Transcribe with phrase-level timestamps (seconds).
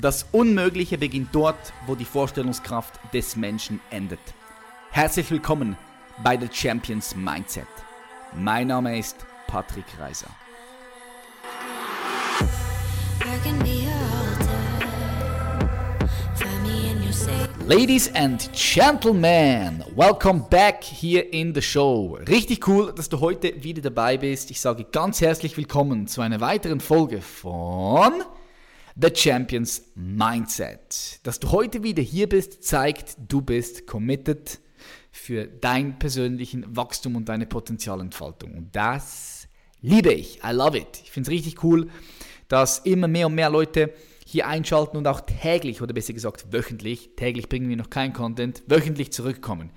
[0.00, 4.20] Das Unmögliche beginnt dort, wo die Vorstellungskraft des Menschen endet.
[4.90, 5.76] Herzlich willkommen
[6.24, 7.66] bei The Champions Mindset.
[8.34, 9.16] Mein Name ist
[9.46, 10.28] Patrick Reiser.
[17.66, 22.18] Ladies and Gentlemen, welcome back hier in the show.
[22.26, 24.50] Richtig cool, dass du heute wieder dabei bist.
[24.50, 28.24] Ich sage ganz herzlich willkommen zu einer weiteren Folge von
[28.96, 31.20] The Champions Mindset.
[31.22, 34.60] Dass du heute wieder hier bist, zeigt, du bist committed
[35.10, 38.54] für dein persönlichen Wachstum und deine Potenzialentfaltung.
[38.54, 39.48] Und das
[39.80, 40.40] liebe ich.
[40.44, 41.00] I love it.
[41.02, 41.88] Ich finde es richtig cool,
[42.48, 43.92] dass immer mehr und mehr Leute
[44.26, 48.62] hier einschalten und auch täglich oder besser gesagt wöchentlich, täglich bringen wir noch kein Content,
[48.66, 49.70] wöchentlich zurückkommen.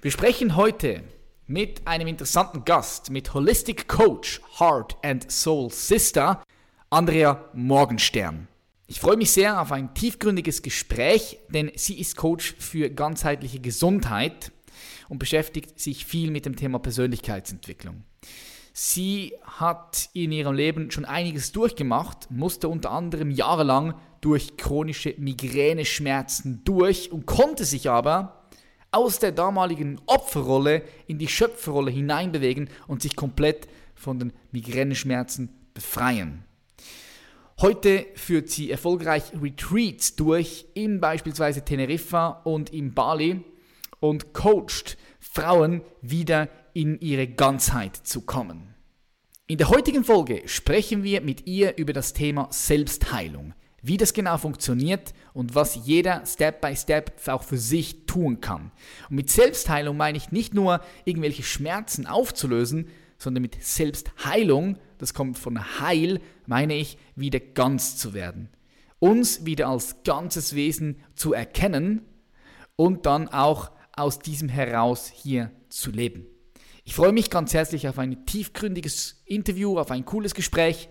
[0.00, 1.02] Wir sprechen heute
[1.46, 6.42] mit einem interessanten Gast, mit Holistic Coach, Heart and Soul Sister,
[6.90, 8.48] Andrea Morgenstern.
[8.90, 14.50] Ich freue mich sehr auf ein tiefgründiges Gespräch, denn sie ist Coach für ganzheitliche Gesundheit
[15.10, 18.04] und beschäftigt sich viel mit dem Thema Persönlichkeitsentwicklung.
[18.72, 26.62] Sie hat in ihrem Leben schon einiges durchgemacht, musste unter anderem jahrelang durch chronische Migräneschmerzen
[26.64, 28.48] durch und konnte sich aber
[28.90, 36.47] aus der damaligen Opferrolle in die Schöpferrolle hineinbewegen und sich komplett von den Migräneschmerzen befreien.
[37.60, 43.42] Heute führt sie erfolgreich Retreats durch in beispielsweise Teneriffa und in Bali
[43.98, 48.76] und coacht Frauen wieder in ihre Ganzheit zu kommen.
[49.48, 54.38] In der heutigen Folge sprechen wir mit ihr über das Thema Selbstheilung, wie das genau
[54.38, 58.70] funktioniert und was jeder Step by Step auch für sich tun kann.
[59.10, 65.38] Und mit Selbstheilung meine ich nicht nur irgendwelche Schmerzen aufzulösen, sondern mit Selbstheilung, das kommt
[65.38, 68.48] von Heil, meine ich, wieder ganz zu werden.
[68.98, 72.02] Uns wieder als ganzes Wesen zu erkennen
[72.76, 76.26] und dann auch aus diesem heraus hier zu leben.
[76.84, 80.88] Ich freue mich ganz herzlich auf ein tiefgründiges Interview, auf ein cooles Gespräch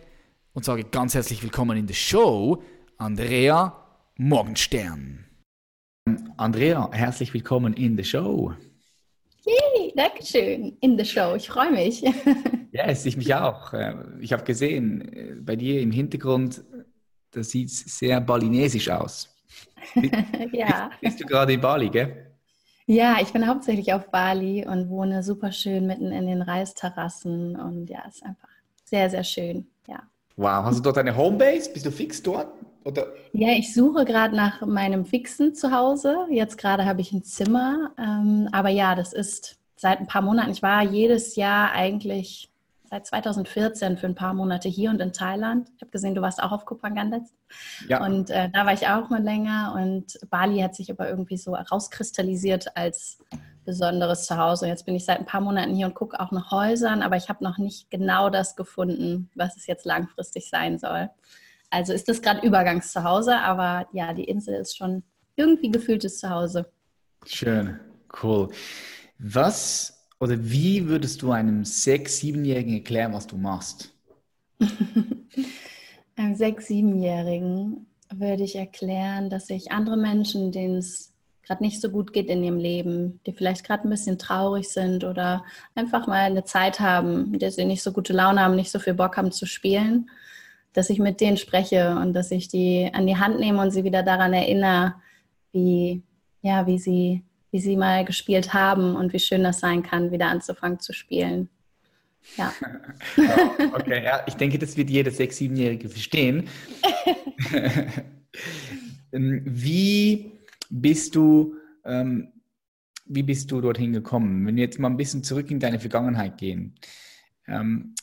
[0.54, 2.62] und sage ganz herzlich willkommen in der Show,
[2.98, 3.84] Andrea
[4.18, 5.26] Morgenstern.
[6.38, 8.54] Andrea, herzlich willkommen in der Show.
[9.46, 10.78] Yay, danke schön.
[10.80, 11.36] In der Show.
[11.36, 12.02] Ich freue mich.
[12.72, 13.74] yes, ich mich auch.
[13.74, 16.64] Äh, ich habe gesehen, äh, bei dir im Hintergrund,
[17.32, 19.30] das sieht sehr balinesisch aus.
[20.54, 20.92] ja.
[21.02, 22.28] Bist du gerade in Bali, gell?
[22.86, 27.90] Ja, ich bin hauptsächlich auf Bali und wohne super schön mitten in den Reisterrassen und
[27.90, 28.48] ja, ist einfach
[28.86, 29.68] sehr, sehr schön.
[29.88, 30.04] Ja.
[30.38, 31.72] Wow, hast du dort eine Homebase?
[31.74, 32.48] Bist du fix dort?
[32.86, 33.08] Oder?
[33.34, 36.28] Ja, ich suche gerade nach meinem fixen Zuhause.
[36.30, 37.92] Jetzt gerade habe ich ein Zimmer.
[37.98, 40.52] Ähm, aber ja, das ist seit ein paar Monaten.
[40.52, 42.52] Ich war jedes Jahr eigentlich
[42.90, 45.70] seit 2014 für ein paar Monate hier und in Thailand.
[45.76, 47.34] Ich habe gesehen, du warst auch auf Kupangan letzt.
[47.88, 48.04] Ja.
[48.04, 49.74] Und äh, da war ich auch mal länger.
[49.76, 53.20] Und Bali hat sich aber irgendwie so rauskristallisiert als
[53.66, 54.68] besonderes Zuhause.
[54.68, 57.28] Jetzt bin ich seit ein paar Monaten hier und gucke auch nach Häusern, aber ich
[57.28, 61.10] habe noch nicht genau das gefunden, was es jetzt langfristig sein soll.
[61.70, 65.04] Also ist das gerade Übergangszuhause, aber ja, die Insel ist schon
[65.36, 66.72] irgendwie gefühltes Zuhause.
[67.26, 67.78] Schön,
[68.24, 68.50] cool.
[69.20, 73.94] Was oder wie würdest du einem sechs-, siebenjährigen erklären, was du machst?
[76.16, 81.14] einem sechs-, siebenjährigen würde ich erklären, dass ich andere Menschen, denen es
[81.44, 85.04] gerade nicht so gut geht in ihrem Leben, die vielleicht gerade ein bisschen traurig sind
[85.04, 85.46] oder
[85.76, 88.80] einfach mal eine Zeit haben, in der sie nicht so gute Laune haben, nicht so
[88.80, 90.10] viel Bock haben zu spielen,
[90.74, 93.86] dass ich mit denen spreche und dass ich die an die Hand nehme und sie
[93.86, 94.96] wieder daran erinnere,
[95.54, 96.04] wie,
[96.42, 97.24] ja, wie sie
[97.58, 101.50] wie sie mal gespielt haben und wie schön das sein kann, wieder anzufangen zu spielen.
[102.38, 102.54] Ja.
[103.74, 106.48] okay, ja, ich denke, das wird jeder sechs-, siebenjährige verstehen.
[109.14, 110.34] Ähm, wie
[110.70, 112.34] bist du, ähm,
[113.06, 114.46] wie bist du dorthin gekommen?
[114.46, 116.76] Wenn wir jetzt mal ein bisschen zurück in deine Vergangenheit gehen,
[117.48, 117.96] ähm,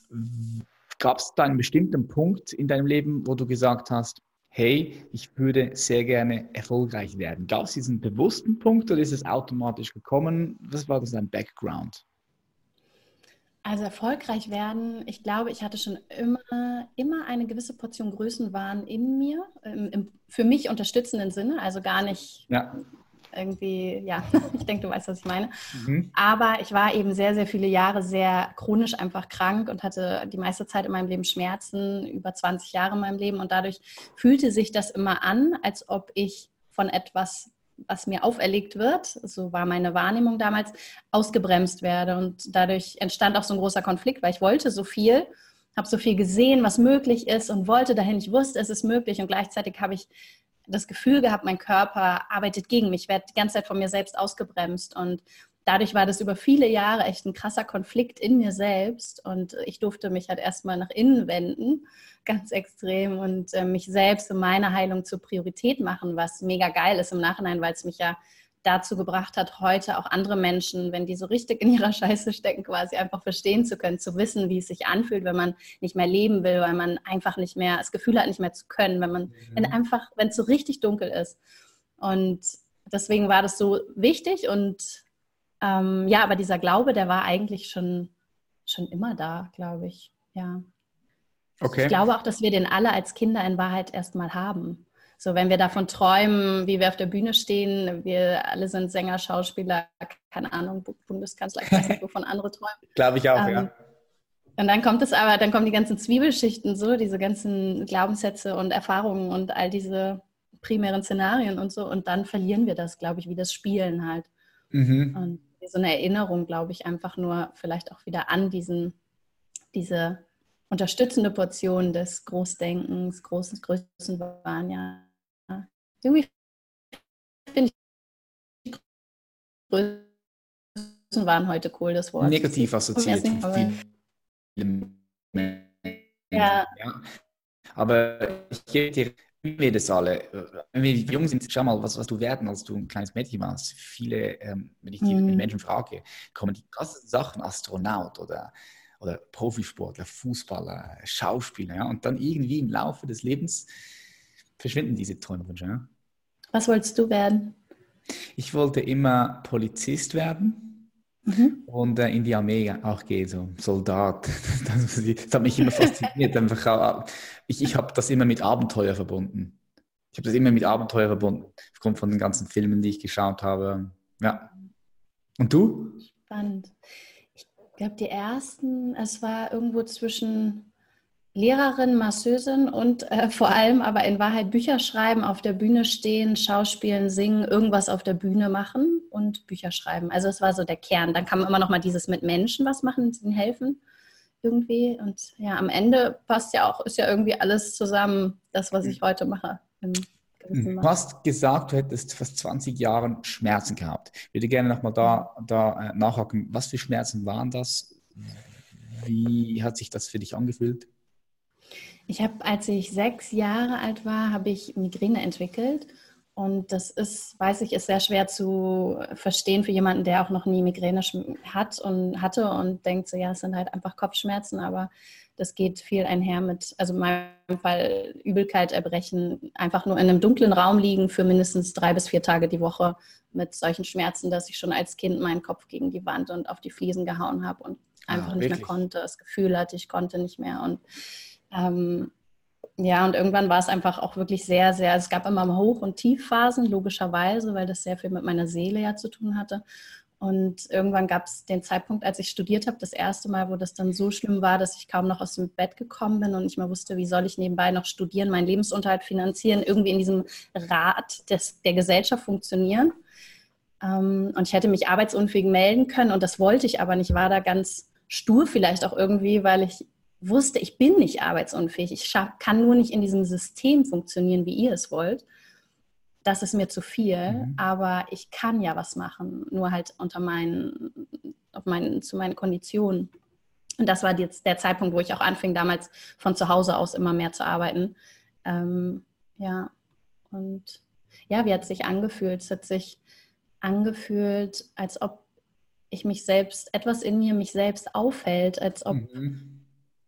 [0.99, 4.23] gab es da einen bestimmten Punkt in deinem Leben, wo du gesagt hast,
[4.57, 7.49] hey, ich würde sehr gerne erfolgreich werden.
[7.49, 10.57] Gab es diesen bewussten Punkt oder ist es automatisch gekommen?
[10.61, 12.07] Was war das dein Background?
[13.65, 19.19] Also erfolgreich werden, ich glaube, ich hatte schon immer, immer eine gewisse Portion Größenwahn in
[19.19, 22.77] mir, im, im für mich unterstützenden Sinne, also gar nicht ja
[23.37, 24.23] irgendwie, ja,
[24.55, 25.51] ich denke, du weißt, was ich meine.
[25.87, 26.11] Mhm.
[26.15, 30.39] Aber ich war eben sehr, sehr viele Jahre sehr chronisch einfach krank und hatte die
[30.39, 33.41] meiste Zeit in meinem Leben Schmerzen, über 20 Jahre in meinem Leben.
[33.41, 33.81] Und dadurch
[34.17, 37.51] fühlte sich das immer an, als ob ich von etwas
[37.89, 40.73] was mir auferlegt wird, so war meine Wahrnehmung damals,
[41.11, 42.17] ausgebremst werde.
[42.17, 45.27] Und dadurch entstand auch so ein großer Konflikt, weil ich wollte so viel,
[45.77, 48.19] habe so viel gesehen, was möglich ist und wollte dahin.
[48.19, 50.07] Ich wusste, es ist möglich und gleichzeitig habe ich
[50.67, 53.89] das Gefühl gehabt, mein Körper arbeitet gegen mich, ich werde die ganze Zeit von mir
[53.89, 54.97] selbst ausgebremst.
[54.97, 55.23] Und
[55.65, 59.25] dadurch war das über viele Jahre echt ein krasser Konflikt in mir selbst.
[59.25, 61.87] Und ich durfte mich halt erstmal nach innen wenden,
[62.25, 66.99] ganz extrem und äh, mich selbst und meine Heilung zur Priorität machen, was mega geil
[66.99, 68.17] ist im Nachhinein, weil es mich ja
[68.65, 72.65] dazu gebracht hat, heute auch andere Menschen, wenn die so richtig in ihrer Scheiße stecken,
[72.65, 76.07] quasi einfach verstehen zu können, zu wissen, wie es sich anfühlt, wenn man nicht mehr
[76.07, 79.13] leben will, weil man einfach nicht mehr das Gefühl hat, nicht mehr zu können, wenn
[79.13, 79.33] man, mhm.
[79.53, 81.39] wenn einfach, wenn es so richtig dunkel ist.
[81.97, 82.41] Und
[82.91, 85.05] deswegen war das so wichtig und
[85.61, 88.11] ähm, ja, aber dieser Glaube, der war eigentlich schon,
[88.67, 90.13] schon immer da, glaube ich.
[90.35, 90.63] Ja.
[91.61, 91.83] Okay.
[91.83, 94.84] Ich glaube auch, dass wir den alle als Kinder in Wahrheit erstmal haben.
[95.19, 99.19] So, wenn wir davon träumen, wie wir auf der Bühne stehen, wir alle sind Sänger,
[99.19, 99.87] Schauspieler,
[100.31, 102.77] keine Ahnung, Bundeskanzler, ich weiß nicht, wovon andere träumen.
[102.95, 103.71] Glaube ich auch, ähm, ja.
[104.57, 108.71] Und dann kommt es aber, dann kommen die ganzen Zwiebelschichten, so diese ganzen Glaubenssätze und
[108.71, 110.23] Erfahrungen und all diese
[110.61, 111.89] primären Szenarien und so.
[111.89, 114.27] Und dann verlieren wir das, glaube ich, wie das Spielen halt.
[114.71, 115.17] Mhm.
[115.17, 118.95] Und so eine Erinnerung, glaube ich, einfach nur vielleicht auch wieder an diesen,
[119.75, 120.24] diese
[120.75, 125.07] unterstützende Portion des Großdenkens, großen Größenwahn, ja,
[126.03, 126.29] irgendwie
[127.53, 127.71] finde
[128.65, 128.75] ich
[129.71, 130.05] Größen
[131.15, 132.29] waren heute cool, das Wort.
[132.29, 133.25] Negativ assoziiert.
[136.31, 136.67] ja.
[136.77, 137.03] ja.
[137.77, 140.25] Aber ich gebe dir wir das alle.
[140.73, 143.41] Wenn wir jung sind, schau mal, was, was du werden, als du ein kleines Mädchen
[143.41, 143.75] warst.
[143.75, 145.37] Viele, ähm, wenn ich die mhm.
[145.37, 148.53] Menschen frage, kommen die krassen Sachen, Astronaut oder,
[149.05, 151.77] oder Profisportler, Fußballer, Schauspieler.
[151.77, 151.85] Ja?
[151.85, 153.67] Und dann irgendwie im Laufe des Lebens
[154.59, 155.67] verschwinden diese Träumwünsche.
[155.67, 155.89] Ja?
[156.53, 157.55] Was wolltest du werden?
[158.37, 160.91] Ich wollte immer Polizist werden
[161.25, 161.63] mhm.
[161.67, 164.29] und äh, in die Armee auch gehen, so Soldat.
[164.65, 166.37] Das, das hat mich immer fasziniert.
[166.37, 167.07] Einfach
[167.47, 169.59] ich ich habe das immer mit Abenteuer verbunden.
[170.13, 173.43] Ich habe das immer mit Abenteuer verbunden, aufgrund von den ganzen Filmen, die ich geschaut
[173.43, 173.91] habe.
[174.21, 174.51] Ja.
[175.39, 175.99] Und du?
[176.25, 176.73] Spannend.
[177.75, 180.73] Ich glaube, die ersten, es war irgendwo zwischen
[181.35, 186.37] Lehrerin, Masseusin und äh, vor allem aber in Wahrheit Bücher schreiben, auf der Bühne stehen,
[186.37, 190.13] Schauspielen, singen, irgendwas auf der Bühne machen und Bücher schreiben.
[190.13, 191.13] Also es war so der Kern.
[191.15, 193.83] Dann kam immer noch mal dieses mit Menschen was machen, ihnen helfen
[194.43, 194.97] irgendwie.
[195.01, 199.03] Und ja, am Ende passt ja auch, ist ja irgendwie alles zusammen, das, was ich
[199.03, 199.59] heute mache.
[200.49, 204.13] Du hast gesagt, du hättest fast 20 Jahre Schmerzen gehabt.
[204.15, 206.49] Ich würde gerne nochmal da, da äh, nachhaken.
[206.51, 207.95] Was für Schmerzen waren das?
[209.05, 210.87] Wie hat sich das für dich angefühlt?
[212.07, 215.87] Ich habe, als ich sechs Jahre alt war, habe ich Migräne entwickelt.
[216.35, 220.47] Und das ist, weiß ich, ist sehr schwer zu verstehen für jemanden, der auch noch
[220.47, 221.01] nie Migräne
[221.45, 224.91] hat und hatte und denkt so, ja, es sind halt einfach Kopfschmerzen, aber
[225.37, 230.21] das geht viel einher mit, also in meinem Fall Übelkeit, Erbrechen, einfach nur in einem
[230.21, 232.97] dunklen Raum liegen für mindestens drei bis vier Tage die Woche
[233.33, 236.61] mit solchen Schmerzen, dass ich schon als Kind meinen Kopf gegen die Wand und auf
[236.61, 239.89] die Fliesen gehauen habe und ah, einfach ah, nicht mehr konnte, das Gefühl hatte, ich
[239.89, 240.81] konnte nicht mehr und
[241.53, 242.13] ähm,
[242.77, 245.97] ja, und irgendwann war es einfach auch wirklich sehr, sehr, es gab immer Hoch- und
[245.97, 249.63] Tiefphasen, logischerweise, weil das sehr viel mit meiner Seele ja zu tun hatte.
[250.25, 253.75] Und irgendwann gab es den Zeitpunkt, als ich studiert habe, das erste Mal, wo das
[253.75, 256.57] dann so schlimm war, dass ich kaum noch aus dem Bett gekommen bin und nicht
[256.57, 260.25] mehr wusste, wie soll ich nebenbei noch studieren, meinen Lebensunterhalt finanzieren, irgendwie in diesem
[260.55, 262.95] Rad des, der Gesellschaft funktionieren.
[263.83, 267.29] Ähm, und ich hätte mich arbeitsunfähig melden können und das wollte ich aber nicht, war
[267.29, 269.85] da ganz stur vielleicht auch irgendwie, weil ich
[270.23, 274.73] wusste, ich bin nicht arbeitsunfähig, ich kann nur nicht in diesem System funktionieren, wie ihr
[274.73, 275.27] es wollt.
[276.25, 277.55] Das ist mir zu viel, mhm.
[277.57, 281.07] aber ich kann ja was machen, nur halt unter meinen,
[281.53, 283.11] auf meinen, zu meinen Konditionen.
[283.79, 286.95] Und das war jetzt der Zeitpunkt, wo ich auch anfing, damals von zu Hause aus
[286.95, 287.95] immer mehr zu arbeiten.
[288.45, 289.05] Ähm,
[289.37, 289.71] ja,
[290.31, 290.83] und
[291.29, 292.41] ja, wie hat es sich angefühlt?
[292.41, 292.99] Es hat sich
[293.61, 295.23] angefühlt, als ob
[295.91, 299.54] ich mich selbst, etwas in mir mich selbst aufhält, als ob mhm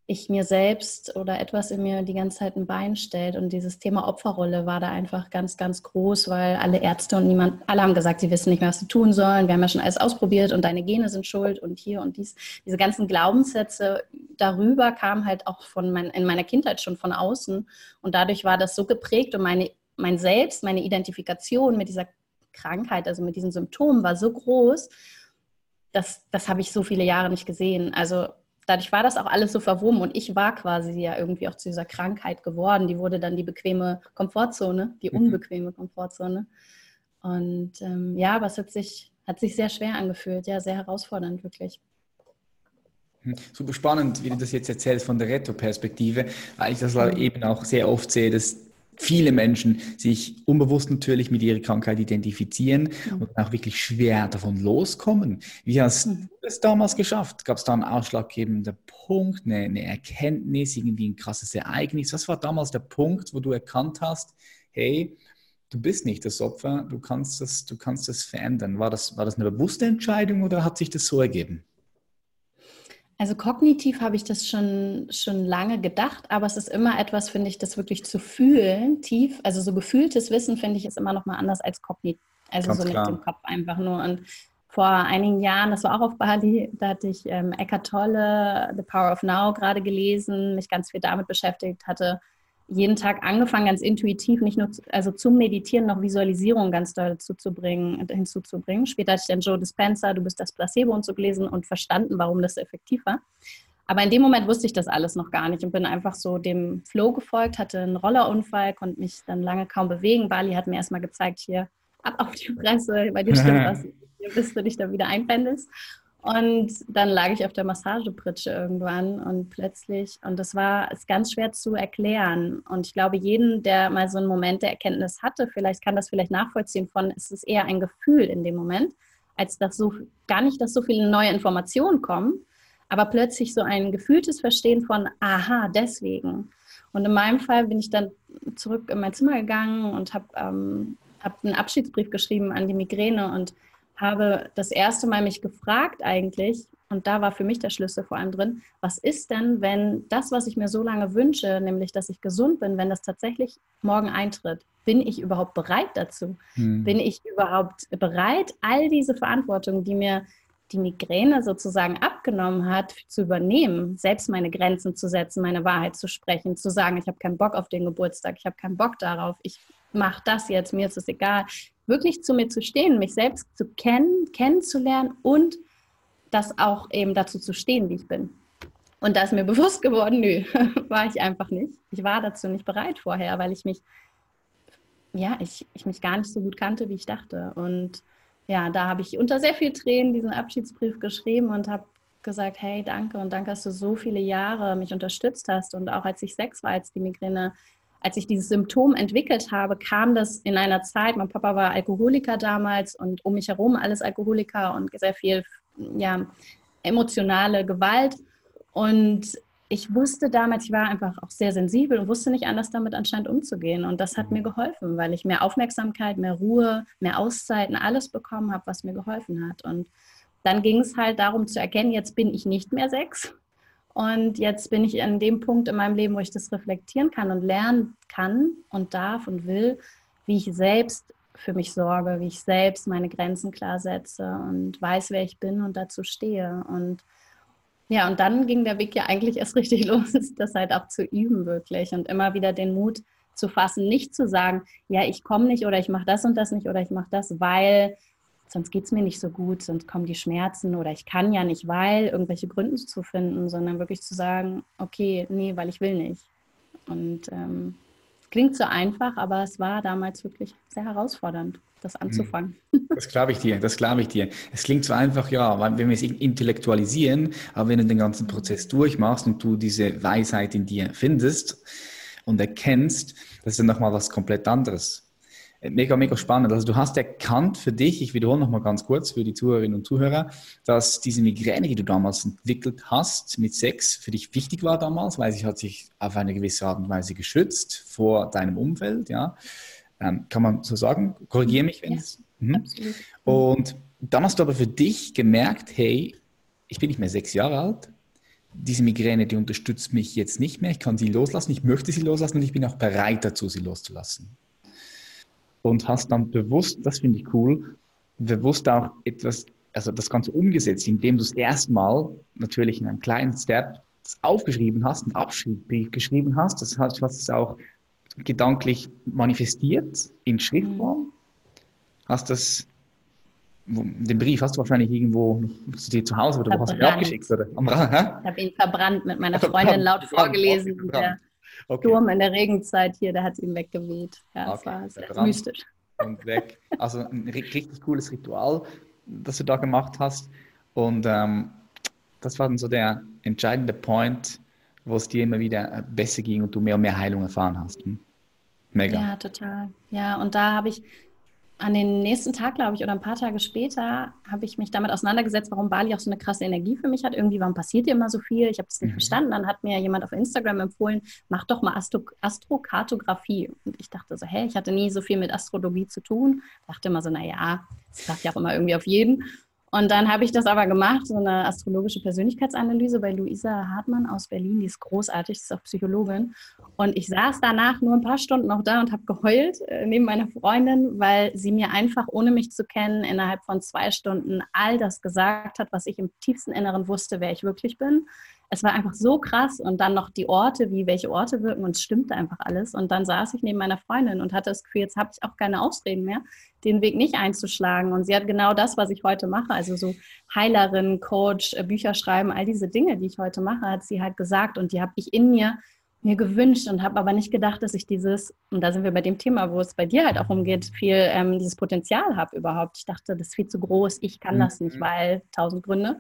[0.09, 3.35] ich mir selbst oder etwas in mir die ganze Zeit ein Bein stellt.
[3.35, 7.61] Und dieses Thema Opferrolle war da einfach ganz, ganz groß, weil alle Ärzte und niemand,
[7.67, 9.49] alle haben gesagt, sie wissen nicht mehr, was sie tun sollen.
[9.49, 12.37] Wir haben ja schon alles ausprobiert und deine Gene sind schuld und hier und dies.
[12.65, 14.05] Diese ganzen Glaubenssätze
[14.37, 17.69] darüber kamen halt auch von mein, in meiner Kindheit schon von außen.
[18.01, 22.07] Und dadurch war das so geprägt und meine, mein Selbst, meine Identifikation mit dieser
[22.53, 24.89] Krankheit, also mit diesen Symptomen war so groß,
[25.91, 27.93] dass das habe ich so viele Jahre nicht gesehen.
[27.93, 28.29] Also
[28.67, 31.69] dadurch war das auch alles so verwoben und ich war quasi ja irgendwie auch zu
[31.69, 32.89] dieser Krankheit geworden.
[32.89, 35.19] Die wurde dann die bequeme Komfortzone, die mhm.
[35.19, 36.47] unbequeme Komfortzone.
[37.23, 41.43] Und ähm, ja, aber es hat sich, hat sich sehr schwer angefühlt, ja, sehr herausfordernd,
[41.43, 41.81] wirklich.
[43.23, 47.17] Hm, super spannend, wie du das jetzt erzählst von der Retro-Perspektive, weil ich das mhm.
[47.17, 48.66] eben auch sehr oft sehe, dass
[48.99, 53.23] viele Menschen sich unbewusst natürlich mit ihrer Krankheit identifizieren mhm.
[53.23, 55.41] und auch wirklich schwer davon loskommen.
[55.65, 56.29] Wie hast mhm.
[56.41, 57.45] du es damals geschafft?
[57.45, 62.13] Gab es da einen ausschlaggebenden Punkt, eine, eine, Erkenntnis, irgendwie ein krasses Ereignis?
[62.13, 64.35] Was war damals der Punkt, wo du erkannt hast,
[64.71, 65.17] hey,
[65.71, 68.79] du bist nicht das Opfer, du kannst das, du kannst das verändern?
[68.79, 71.65] War das, war das eine bewusste Entscheidung oder hat sich das so ergeben?
[73.19, 77.49] Also kognitiv habe ich das schon, schon lange gedacht, aber es ist immer etwas, finde
[77.49, 79.41] ich, das wirklich zu fühlen, tief.
[79.43, 82.21] Also so gefühltes Wissen, finde ich, ist immer noch mal anders als kognitiv.
[82.51, 83.11] Also Ganz so klar.
[83.11, 84.03] mit dem Kopf einfach nur.
[84.03, 84.27] Und
[84.69, 88.83] vor einigen Jahren, das war auch auf Bali, da hatte ich ähm, Eckhart Tolle, The
[88.83, 92.21] Power of Now gerade gelesen, mich ganz viel damit beschäftigt, hatte
[92.69, 97.19] jeden Tag angefangen, ganz intuitiv, nicht nur zu, also zum Meditieren noch Visualisierung ganz doll
[97.19, 98.87] zuzubringen, hinzuzubringen.
[98.87, 102.19] Später hatte ich dann Joe Dispenza, du bist das Placebo und so gelesen und verstanden,
[102.19, 103.21] warum das effektiv war.
[103.87, 106.39] Aber in dem Moment wusste ich das alles noch gar nicht und bin einfach so
[106.39, 110.29] dem Flow gefolgt, hatte einen Rollerunfall, konnte mich dann lange kaum bewegen.
[110.29, 111.69] Bali hat mir erstmal gezeigt, hier
[112.03, 113.85] ab auf die Fresse, bei dir stimmt was,
[114.35, 115.69] bis du dich da wieder einpendelst.
[116.27, 121.33] Und dann lag ich auf der Massagepritsche irgendwann und plötzlich, und das war ist ganz
[121.33, 122.65] schwer zu erklären.
[122.69, 126.09] Und ich glaube, jeden, der mal so einen Moment der Erkenntnis hatte, vielleicht kann das
[126.09, 128.93] vielleicht nachvollziehen von, es ist eher ein Gefühl in dem Moment,
[129.37, 129.93] als dass so
[130.27, 132.45] gar nicht, dass so viele neue Informationen kommen,
[132.89, 136.51] aber plötzlich so ein gefühltes Verstehen von, aha, deswegen.
[136.93, 138.11] Und in meinem Fall bin ich dann
[138.57, 143.31] zurück in mein Zimmer gegangen und habe ähm, hab einen Abschiedsbrief geschrieben an die Migräne
[143.31, 143.55] und
[143.97, 148.17] habe das erste Mal mich gefragt eigentlich, und da war für mich der Schlüssel vor
[148.17, 152.09] allem drin, was ist denn, wenn das, was ich mir so lange wünsche, nämlich dass
[152.09, 156.37] ich gesund bin, wenn das tatsächlich morgen eintritt, bin ich überhaupt bereit dazu?
[156.55, 156.85] Hm.
[156.85, 160.27] Bin ich überhaupt bereit, all diese Verantwortung, die mir
[160.73, 166.09] die Migräne sozusagen abgenommen hat, zu übernehmen, selbst meine Grenzen zu setzen, meine Wahrheit zu
[166.09, 169.37] sprechen, zu sagen, ich habe keinen Bock auf den Geburtstag, ich habe keinen Bock darauf,
[169.43, 169.61] ich
[169.93, 171.47] mache das jetzt, mir ist es egal,
[171.87, 175.57] wirklich zu mir zu stehen, mich selbst zu kennen, kennenzulernen und
[176.31, 178.31] das auch eben dazu zu stehen, wie ich bin.
[179.01, 180.43] Und da ist mir bewusst geworden, nö,
[180.89, 181.79] war ich einfach nicht.
[181.91, 183.83] Ich war dazu nicht bereit vorher, weil ich mich,
[185.13, 187.53] ja, ich, ich mich gar nicht so gut kannte, wie ich dachte.
[187.55, 188.03] Und
[188.49, 191.85] ja, da habe ich unter sehr viel Tränen diesen Abschiedsbrief geschrieben und habe
[192.23, 195.75] gesagt, hey, danke und danke, dass du so viele Jahre mich unterstützt hast.
[195.75, 197.55] Und auch als ich sechs war, als die Migräne
[198.01, 202.37] als ich dieses Symptom entwickelt habe, kam das in einer Zeit, mein Papa war Alkoholiker
[202.37, 205.43] damals und um mich herum alles Alkoholiker und sehr viel
[205.97, 206.27] ja,
[206.83, 208.17] emotionale Gewalt.
[208.73, 209.39] Und
[209.69, 213.29] ich wusste damals, ich war einfach auch sehr sensibel und wusste nicht anders damit anscheinend
[213.29, 213.85] umzugehen.
[213.85, 218.53] Und das hat mir geholfen, weil ich mehr Aufmerksamkeit, mehr Ruhe, mehr Auszeiten, alles bekommen
[218.53, 219.65] habe, was mir geholfen hat.
[219.65, 219.87] Und
[220.45, 223.35] dann ging es halt darum zu erkennen, jetzt bin ich nicht mehr sechs,
[223.97, 227.31] und jetzt bin ich an dem Punkt in meinem Leben, wo ich das reflektieren kann
[227.31, 229.79] und lernen kann und darf und will,
[230.27, 235.13] wie ich selbst für mich sorge, wie ich selbst meine Grenzen klar setze und weiß,
[235.13, 236.63] wer ich bin und dazu stehe.
[236.69, 237.05] Und
[237.89, 241.03] ja, und dann ging der Weg ja eigentlich erst richtig los, das halt auch zu
[241.03, 242.99] üben wirklich und immer wieder den Mut
[243.33, 246.53] zu fassen, nicht zu sagen, ja, ich komme nicht oder ich mache das und das
[246.53, 247.97] nicht oder ich mache das, weil
[248.49, 251.45] sonst geht es mir nicht so gut, sonst kommen die Schmerzen oder ich kann ja
[251.45, 255.95] nicht, weil irgendwelche Gründe zu finden, sondern wirklich zu sagen, okay, nee, weil ich will
[255.95, 256.23] nicht.
[256.87, 257.75] Und ähm,
[258.31, 262.01] klingt so einfach, aber es war damals wirklich sehr herausfordernd, das mhm.
[262.03, 262.57] anzufangen.
[262.95, 264.29] Das glaube ich dir, das glaube ich dir.
[264.53, 268.69] Es klingt so einfach, ja, wenn wir es intellektualisieren, aber wenn du den ganzen Prozess
[268.69, 271.63] durchmachst und du diese Weisheit in dir findest
[272.25, 275.06] und erkennst, das ist dann nochmal was komplett anderes.
[275.63, 276.53] Mega, mega spannend.
[276.53, 279.87] Also du hast erkannt für dich, ich wiederhole nochmal ganz kurz für die Zuhörerinnen und
[279.87, 280.31] Zuhörer,
[280.65, 285.19] dass diese Migräne, die du damals entwickelt hast mit Sex, für dich wichtig war damals,
[285.19, 289.09] weil sie hat sich auf eine gewisse Art und Weise geschützt vor deinem Umfeld.
[289.09, 289.37] Ja.
[289.99, 291.17] Ähm, kann man so sagen?
[291.29, 292.23] Korrigiere mich, wenn es...
[292.39, 292.65] Ja, mhm.
[293.25, 296.15] Und dann hast du aber für dich gemerkt, hey,
[296.69, 297.89] ich bin nicht mehr sechs Jahre alt,
[298.53, 302.03] diese Migräne, die unterstützt mich jetzt nicht mehr, ich kann sie loslassen, ich möchte sie
[302.03, 304.37] loslassen und ich bin auch bereit dazu, sie loszulassen
[305.69, 307.77] und hast dann bewusst, das finde ich cool,
[308.19, 313.37] bewusst auch etwas, also das Ganze umgesetzt, indem du es erstmal natürlich in einem kleinen
[313.37, 313.83] Step
[314.23, 316.63] aufgeschrieben hast, einen Abschrieb geschrieben hast.
[316.63, 317.57] Das heißt, du hast es auch
[318.19, 320.99] gedanklich manifestiert in Schriftform.
[320.99, 321.13] Mhm.
[322.07, 322.67] Hast das,
[323.67, 325.43] den Brief hast du wahrscheinlich irgendwo
[325.77, 327.47] zu dir zu Hause oder du hast ihn abgeschickt, oder?
[327.57, 330.77] Am Rand, ich habe ihn verbrannt mit meiner Freundin laut vorgelesen.
[330.77, 331.21] Verbrannt.
[331.69, 331.89] Okay.
[331.89, 334.23] Sturm in der Regenzeit hier, der hat ihn weggeweht.
[334.35, 334.61] Ja, okay.
[334.65, 335.67] das war sehr mystisch.
[335.99, 336.59] Und weg.
[336.79, 338.63] Also ein richtig cooles Ritual,
[339.07, 340.29] das du da gemacht hast.
[340.75, 341.51] Und ähm,
[342.21, 344.41] das war dann so der entscheidende Point,
[344.85, 347.83] wo es dir immer wieder besser ging und du mehr und mehr Heilung erfahren hast.
[347.85, 347.99] Hm?
[348.73, 349.01] Mega.
[349.01, 349.71] Ja, total.
[349.91, 350.83] Ja, und da habe ich
[351.59, 354.91] an den nächsten Tag, glaube ich, oder ein paar Tage später, habe ich mich damit
[354.91, 357.15] auseinandergesetzt, warum Bali auch so eine krasse Energie für mich hat.
[357.15, 358.49] Irgendwie, warum passiert hier immer so viel?
[358.49, 358.95] Ich habe das nicht mhm.
[358.95, 359.31] verstanden.
[359.31, 363.51] Dann hat mir jemand auf Instagram empfohlen, mach doch mal Astro Astrokartografie.
[363.65, 366.43] Und ich dachte so, hä, ich hatte nie so viel mit Astrologie zu tun.
[366.67, 369.25] Dachte immer so, naja, das klappt ja auch immer irgendwie auf jeden.
[369.77, 374.27] Und dann habe ich das aber gemacht, so eine astrologische Persönlichkeitsanalyse bei Luisa Hartmann aus
[374.27, 376.35] Berlin, die ist großartig, ist auch Psychologin.
[376.77, 380.07] Und ich saß danach nur ein paar Stunden noch da und habe geheult äh, neben
[380.07, 384.79] meiner Freundin, weil sie mir einfach, ohne mich zu kennen, innerhalb von zwei Stunden all
[384.79, 388.07] das gesagt hat, was ich im tiefsten Inneren wusste, wer ich wirklich bin
[388.51, 391.77] es war einfach so krass und dann noch die Orte, wie welche Orte wirken und
[391.77, 392.75] es stimmte einfach alles.
[392.75, 395.37] Und dann saß ich neben meiner Freundin und hatte das Gefühl, jetzt habe ich auch
[395.37, 396.23] keine Ausreden mehr,
[396.65, 397.93] den Weg nicht einzuschlagen.
[397.93, 399.95] Und sie hat genau das, was ich heute mache, also so
[400.35, 404.17] Heilerin, Coach, äh, Bücher schreiben, all diese Dinge, die ich heute mache, hat sie halt
[404.17, 405.59] gesagt und die habe ich in mir
[406.07, 409.01] mir gewünscht und habe aber nicht gedacht, dass ich dieses, und da sind wir bei
[409.01, 412.79] dem Thema, wo es bei dir halt auch umgeht, viel ähm, dieses Potenzial habe überhaupt.
[412.79, 414.41] Ich dachte, das ist viel zu groß, ich kann mhm.
[414.41, 415.99] das nicht, weil tausend Gründe.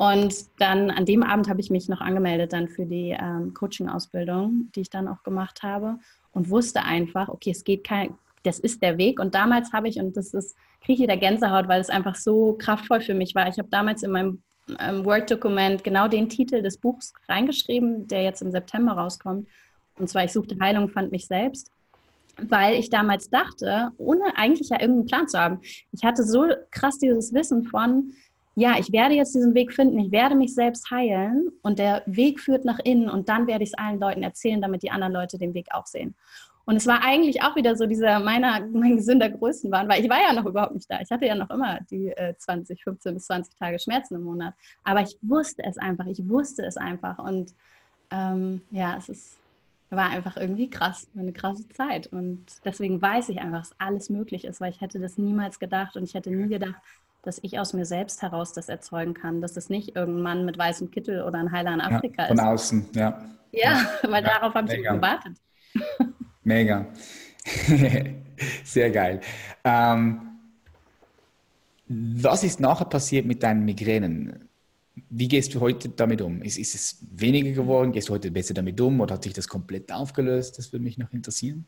[0.00, 4.70] Und dann an dem Abend habe ich mich noch angemeldet dann für die ähm, Coaching-Ausbildung,
[4.74, 5.98] die ich dann auch gemacht habe
[6.32, 9.20] und wusste einfach, okay, es geht kein, das ist der Weg.
[9.20, 12.56] Und damals habe ich, und das ist, kriege ich wieder Gänsehaut, weil es einfach so
[12.58, 13.46] kraftvoll für mich war.
[13.48, 14.42] Ich habe damals in meinem
[14.78, 19.48] ähm, Word-Dokument genau den Titel des Buchs reingeschrieben, der jetzt im September rauskommt.
[19.98, 21.70] Und zwar, ich suchte Heilung, fand mich selbst
[22.48, 25.60] weil ich damals dachte, ohne eigentlich ja irgendeinen Plan zu haben,
[25.92, 28.14] ich hatte so krass dieses Wissen von,
[28.56, 32.40] ja, ich werde jetzt diesen Weg finden, ich werde mich selbst heilen und der Weg
[32.40, 35.38] führt nach innen und dann werde ich es allen Leuten erzählen, damit die anderen Leute
[35.38, 36.14] den Weg auch sehen.
[36.70, 40.20] Und es war eigentlich auch wieder so dieser meiner, mein gesünder Größenwahn, weil ich war
[40.20, 41.00] ja noch überhaupt nicht da.
[41.00, 44.54] Ich hatte ja noch immer die äh, 20, 15 bis 20 Tage Schmerzen im Monat.
[44.84, 47.18] Aber ich wusste es einfach, ich wusste es einfach.
[47.18, 47.54] Und
[48.10, 49.38] ähm, ja, es ist,
[49.90, 52.06] war einfach irgendwie krass, eine krasse Zeit.
[52.08, 55.96] Und deswegen weiß ich einfach, dass alles möglich ist, weil ich hätte das niemals gedacht
[55.96, 56.80] und ich hätte nie gedacht,
[57.22, 60.58] dass ich aus mir selbst heraus das erzeugen kann, dass es nicht irgendein Mann mit
[60.58, 62.42] weißem Kittel oder ein Heiler in Afrika ja, von ist.
[62.42, 63.24] Von außen, ja.
[63.52, 65.36] Ja, weil ja, darauf habe ich gewartet.
[66.44, 66.86] Mega.
[68.64, 69.20] Sehr geil.
[69.64, 70.20] Ähm,
[71.88, 74.48] was ist nachher passiert mit deinen Migränen?
[75.08, 76.42] Wie gehst du heute damit um?
[76.42, 77.92] Ist, ist es weniger geworden?
[77.92, 80.56] Gehst du heute besser damit um oder hat sich das komplett aufgelöst?
[80.58, 81.66] Das würde mich noch interessieren.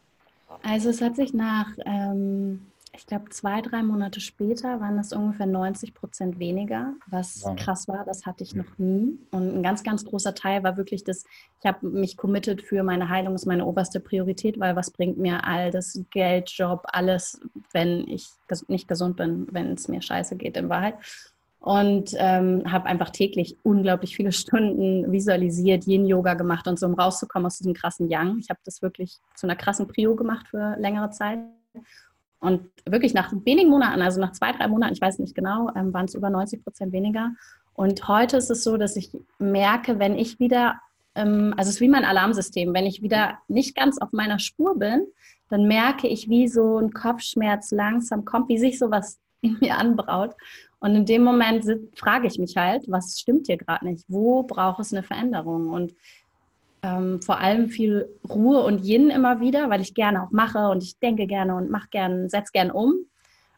[0.62, 2.60] Also es hat sich nach ähm,
[2.94, 7.56] ich glaube, zwei, drei Monate später waren das ungefähr 90 Prozent weniger, was wow.
[7.56, 8.04] krass war.
[8.04, 9.18] Das hatte ich noch nie.
[9.30, 11.24] Und ein ganz, ganz großer Teil war wirklich das,
[11.60, 15.44] ich habe mich committed für meine Heilung, ist meine oberste Priorität, weil was bringt mir
[15.44, 17.40] all das Geld, Job, alles,
[17.72, 18.28] wenn ich
[18.68, 20.96] nicht gesund bin, wenn es mir scheiße geht in Wahrheit.
[21.60, 27.46] Und ähm, habe einfach täglich unglaublich viele Stunden visualisiert, Yin-Yoga gemacht und so, um rauszukommen
[27.46, 28.38] aus diesem krassen Yang.
[28.38, 31.38] Ich habe das wirklich zu einer krassen Prio gemacht für längere Zeit.
[32.42, 35.94] Und wirklich nach wenigen Monaten, also nach zwei, drei Monaten, ich weiß nicht genau, ähm,
[35.94, 37.30] waren es über 90 Prozent weniger.
[37.72, 40.80] Und heute ist es so, dass ich merke, wenn ich wieder,
[41.14, 44.76] ähm, also es ist wie mein Alarmsystem, wenn ich wieder nicht ganz auf meiner Spur
[44.76, 45.06] bin,
[45.50, 50.34] dann merke ich, wie so ein Kopfschmerz langsam kommt, wie sich sowas in mir anbraut.
[50.80, 54.04] Und in dem Moment frage ich mich halt, was stimmt hier gerade nicht?
[54.08, 55.68] Wo braucht es eine Veränderung?
[55.68, 55.94] Und
[56.82, 60.82] ähm, vor allem viel Ruhe und Yin immer wieder, weil ich gerne auch mache und
[60.82, 62.94] ich denke gerne und mache gerne, setze gerne um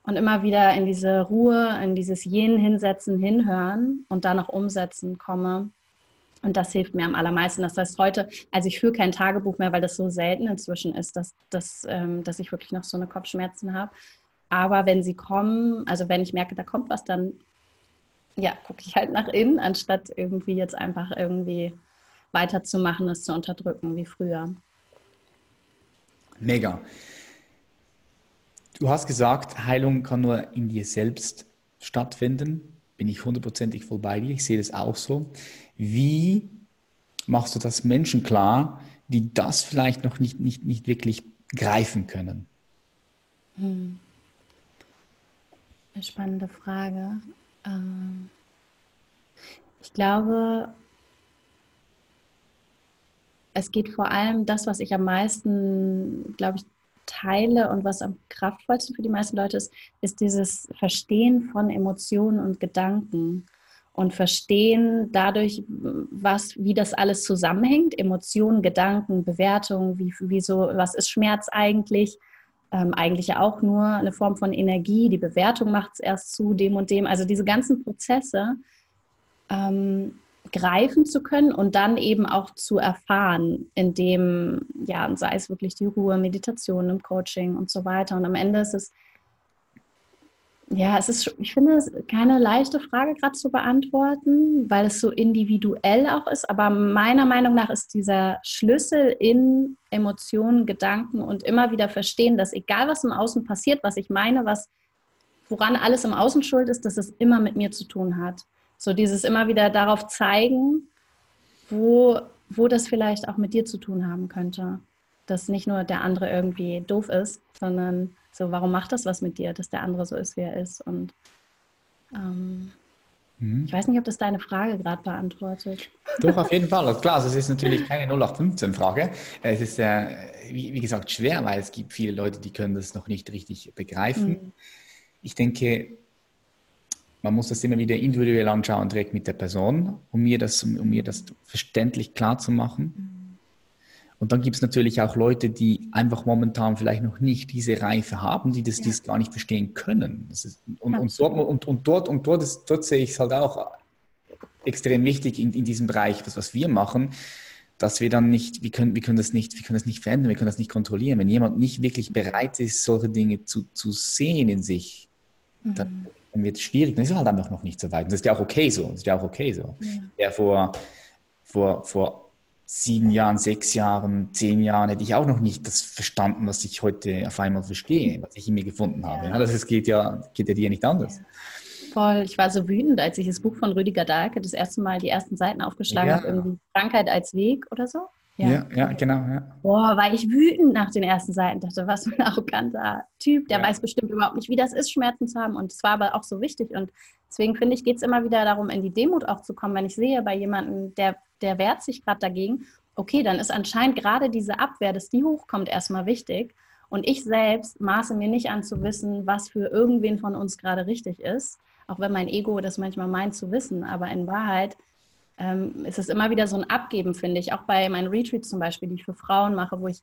[0.03, 5.19] und immer wieder in diese Ruhe, in dieses Yin hinsetzen, hinhören und dann auch umsetzen
[5.19, 5.71] komme.
[6.43, 7.63] Und das hilft mir am allermeisten.
[7.63, 11.17] Das heißt, heute, also ich führe kein Tagebuch mehr, weil das so selten inzwischen ist,
[11.17, 13.91] dass, dass, ähm, dass ich wirklich noch so eine Kopfschmerzen habe.
[14.51, 17.33] Aber wenn sie kommen, also wenn ich merke, da kommt was, dann
[18.37, 21.73] ja, gucke ich halt nach innen, anstatt irgendwie jetzt einfach irgendwie
[22.35, 24.55] weiterzumachen, es zu unterdrücken wie früher.
[26.41, 26.81] Mega.
[28.79, 31.47] Du hast gesagt, Heilung kann nur in dir selbst
[31.79, 32.77] stattfinden.
[32.97, 34.31] Bin ich hundertprozentig voll bei dir.
[34.31, 35.31] Ich sehe das auch so.
[35.77, 36.51] Wie
[37.27, 41.23] machst du das Menschen klar, die das vielleicht noch nicht, nicht, nicht wirklich
[41.55, 42.47] greifen können?
[43.57, 44.01] Hm.
[45.95, 47.21] Eine spannende Frage.
[47.65, 48.29] Ähm,
[49.81, 50.75] ich glaube,
[53.55, 56.65] es geht vor allem das, was ich am meisten, glaube ich,
[57.07, 62.41] teile und was am kraftvollsten für die meisten Leute ist, ist dieses Verstehen von Emotionen
[62.41, 63.47] und Gedanken
[63.93, 70.95] und verstehen dadurch, was, wie das alles zusammenhängt, Emotionen, Gedanken, Bewertungen, wie, wie so, was
[70.95, 72.19] ist Schmerz eigentlich?
[72.73, 76.55] Ähm, eigentlich ja auch nur eine Form von Energie, die Bewertung macht es erst zu
[76.55, 77.07] dem und dem.
[77.07, 78.57] Also diese ganzen Prozesse,
[79.49, 80.19] ähm,
[80.53, 85.87] greifen zu können und dann eben auch zu erfahren, indem, ja, sei es wirklich die
[85.87, 88.17] Ruhe, Meditation im Coaching und so weiter.
[88.17, 88.93] Und am Ende ist es,
[90.71, 95.11] ja, es ist, ich finde es keine leichte Frage gerade zu beantworten, weil es so
[95.11, 96.49] individuell auch ist.
[96.49, 102.53] Aber meiner Meinung nach ist dieser Schlüssel in Emotionen, Gedanken und immer wieder verstehen, dass
[102.53, 104.69] egal was im Außen passiert, was ich meine, was,
[105.49, 108.43] woran alles im Außen schuld ist, dass es immer mit mir zu tun hat.
[108.85, 110.89] So dieses immer wieder darauf zeigen,
[111.71, 112.21] wo,
[112.51, 114.79] wo das vielleicht auch mit dir zu tun haben könnte.
[115.25, 119.39] Dass nicht nur der andere irgendwie doof ist, sondern so, warum macht das was mit
[119.39, 120.83] dir, dass der andere so ist, wie er ist?
[120.83, 121.15] Und
[122.15, 122.73] ähm,
[123.39, 123.65] mhm.
[123.65, 125.89] ich weiß nicht, ob das deine Frage gerade beantwortet.
[126.21, 126.95] Doch, auf jeden Fall.
[127.01, 129.13] Klar, also es ist natürlich keine 0815-Frage.
[129.41, 130.15] Es ist, äh,
[130.51, 133.73] wie, wie, gesagt, schwer, weil es gibt viele Leute, die können das noch nicht richtig
[133.75, 134.29] begreifen.
[134.29, 134.53] Mhm.
[135.23, 135.97] Ich denke,
[137.25, 140.91] man muss das immer wieder individuell anschauen, direkt mit der Person, um mir das, um
[140.91, 143.39] mir das verständlich klar zu machen.
[144.19, 148.21] Und dann gibt es natürlich auch Leute, die einfach momentan vielleicht noch nicht diese Reife
[148.21, 148.85] haben, die das, ja.
[148.85, 150.29] dies gar nicht verstehen können.
[150.31, 153.33] Ist, und, und, dort, und, und, dort, und dort, ist, dort sehe ich es halt
[153.33, 153.71] auch
[154.67, 157.11] extrem wichtig in, in diesem Bereich, was, was wir machen,
[157.79, 160.29] dass wir dann nicht, wir können, wir können das nicht, wir können das nicht verändern,
[160.29, 161.19] wir können das nicht kontrollieren.
[161.19, 165.09] Wenn jemand nicht wirklich bereit ist, solche Dinge zu, zu sehen in sich,
[165.65, 166.97] dann mhm dann wird es schwierig.
[166.97, 168.05] Dann ist es halt einfach noch nicht so weit.
[168.05, 168.89] Und das ist ja auch okay so.
[168.89, 169.77] Das ist ja auch okay so.
[169.81, 170.73] Ja, ja vor,
[171.43, 172.31] vor, vor
[172.67, 176.83] sieben Jahren, sechs Jahren, zehn Jahren hätte ich auch noch nicht das verstanden, was ich
[176.83, 179.29] heute auf einmal verstehe, was ich in mir gefunden habe.
[179.29, 179.39] Ja.
[179.39, 181.21] das geht ja, geht ja dir nicht anders.
[181.93, 182.23] Voll.
[182.25, 185.09] Ich war so wütend, als ich das Buch von Rüdiger Dahlke das erste Mal die
[185.09, 188.09] ersten Seiten aufgeschlagen habe, irgendwie Krankheit als Weg oder so.
[188.37, 189.15] Ja, ja, ja genau.
[189.15, 189.43] Ja.
[189.63, 191.61] Boah, war ich wütend nach den ersten Seiten.
[191.61, 193.49] Dachte, was für ein arroganter Typ.
[193.49, 193.65] Der ja.
[193.65, 195.57] weiß bestimmt überhaupt nicht, wie das ist, Schmerzen zu haben.
[195.57, 196.71] Und es war aber auch so wichtig.
[196.71, 196.91] Und
[197.29, 199.75] deswegen finde ich, geht es immer wieder darum, in die Demut auch zu kommen.
[199.75, 202.67] Wenn ich sehe bei jemandem, der, der wehrt sich gerade dagegen,
[202.97, 206.55] okay, dann ist anscheinend gerade diese Abwehr, dass die hochkommt, erstmal wichtig.
[206.89, 210.87] Und ich selbst maße mir nicht an zu wissen, was für irgendwen von uns gerade
[210.87, 211.59] richtig ist.
[211.87, 213.85] Auch wenn mein Ego das manchmal meint zu wissen.
[213.85, 214.77] Aber in Wahrheit
[215.39, 217.53] ähm, ist es immer wieder so ein Abgeben, finde ich.
[217.53, 220.03] Auch bei meinen Retreats zum Beispiel, die ich für Frauen mache, wo ich,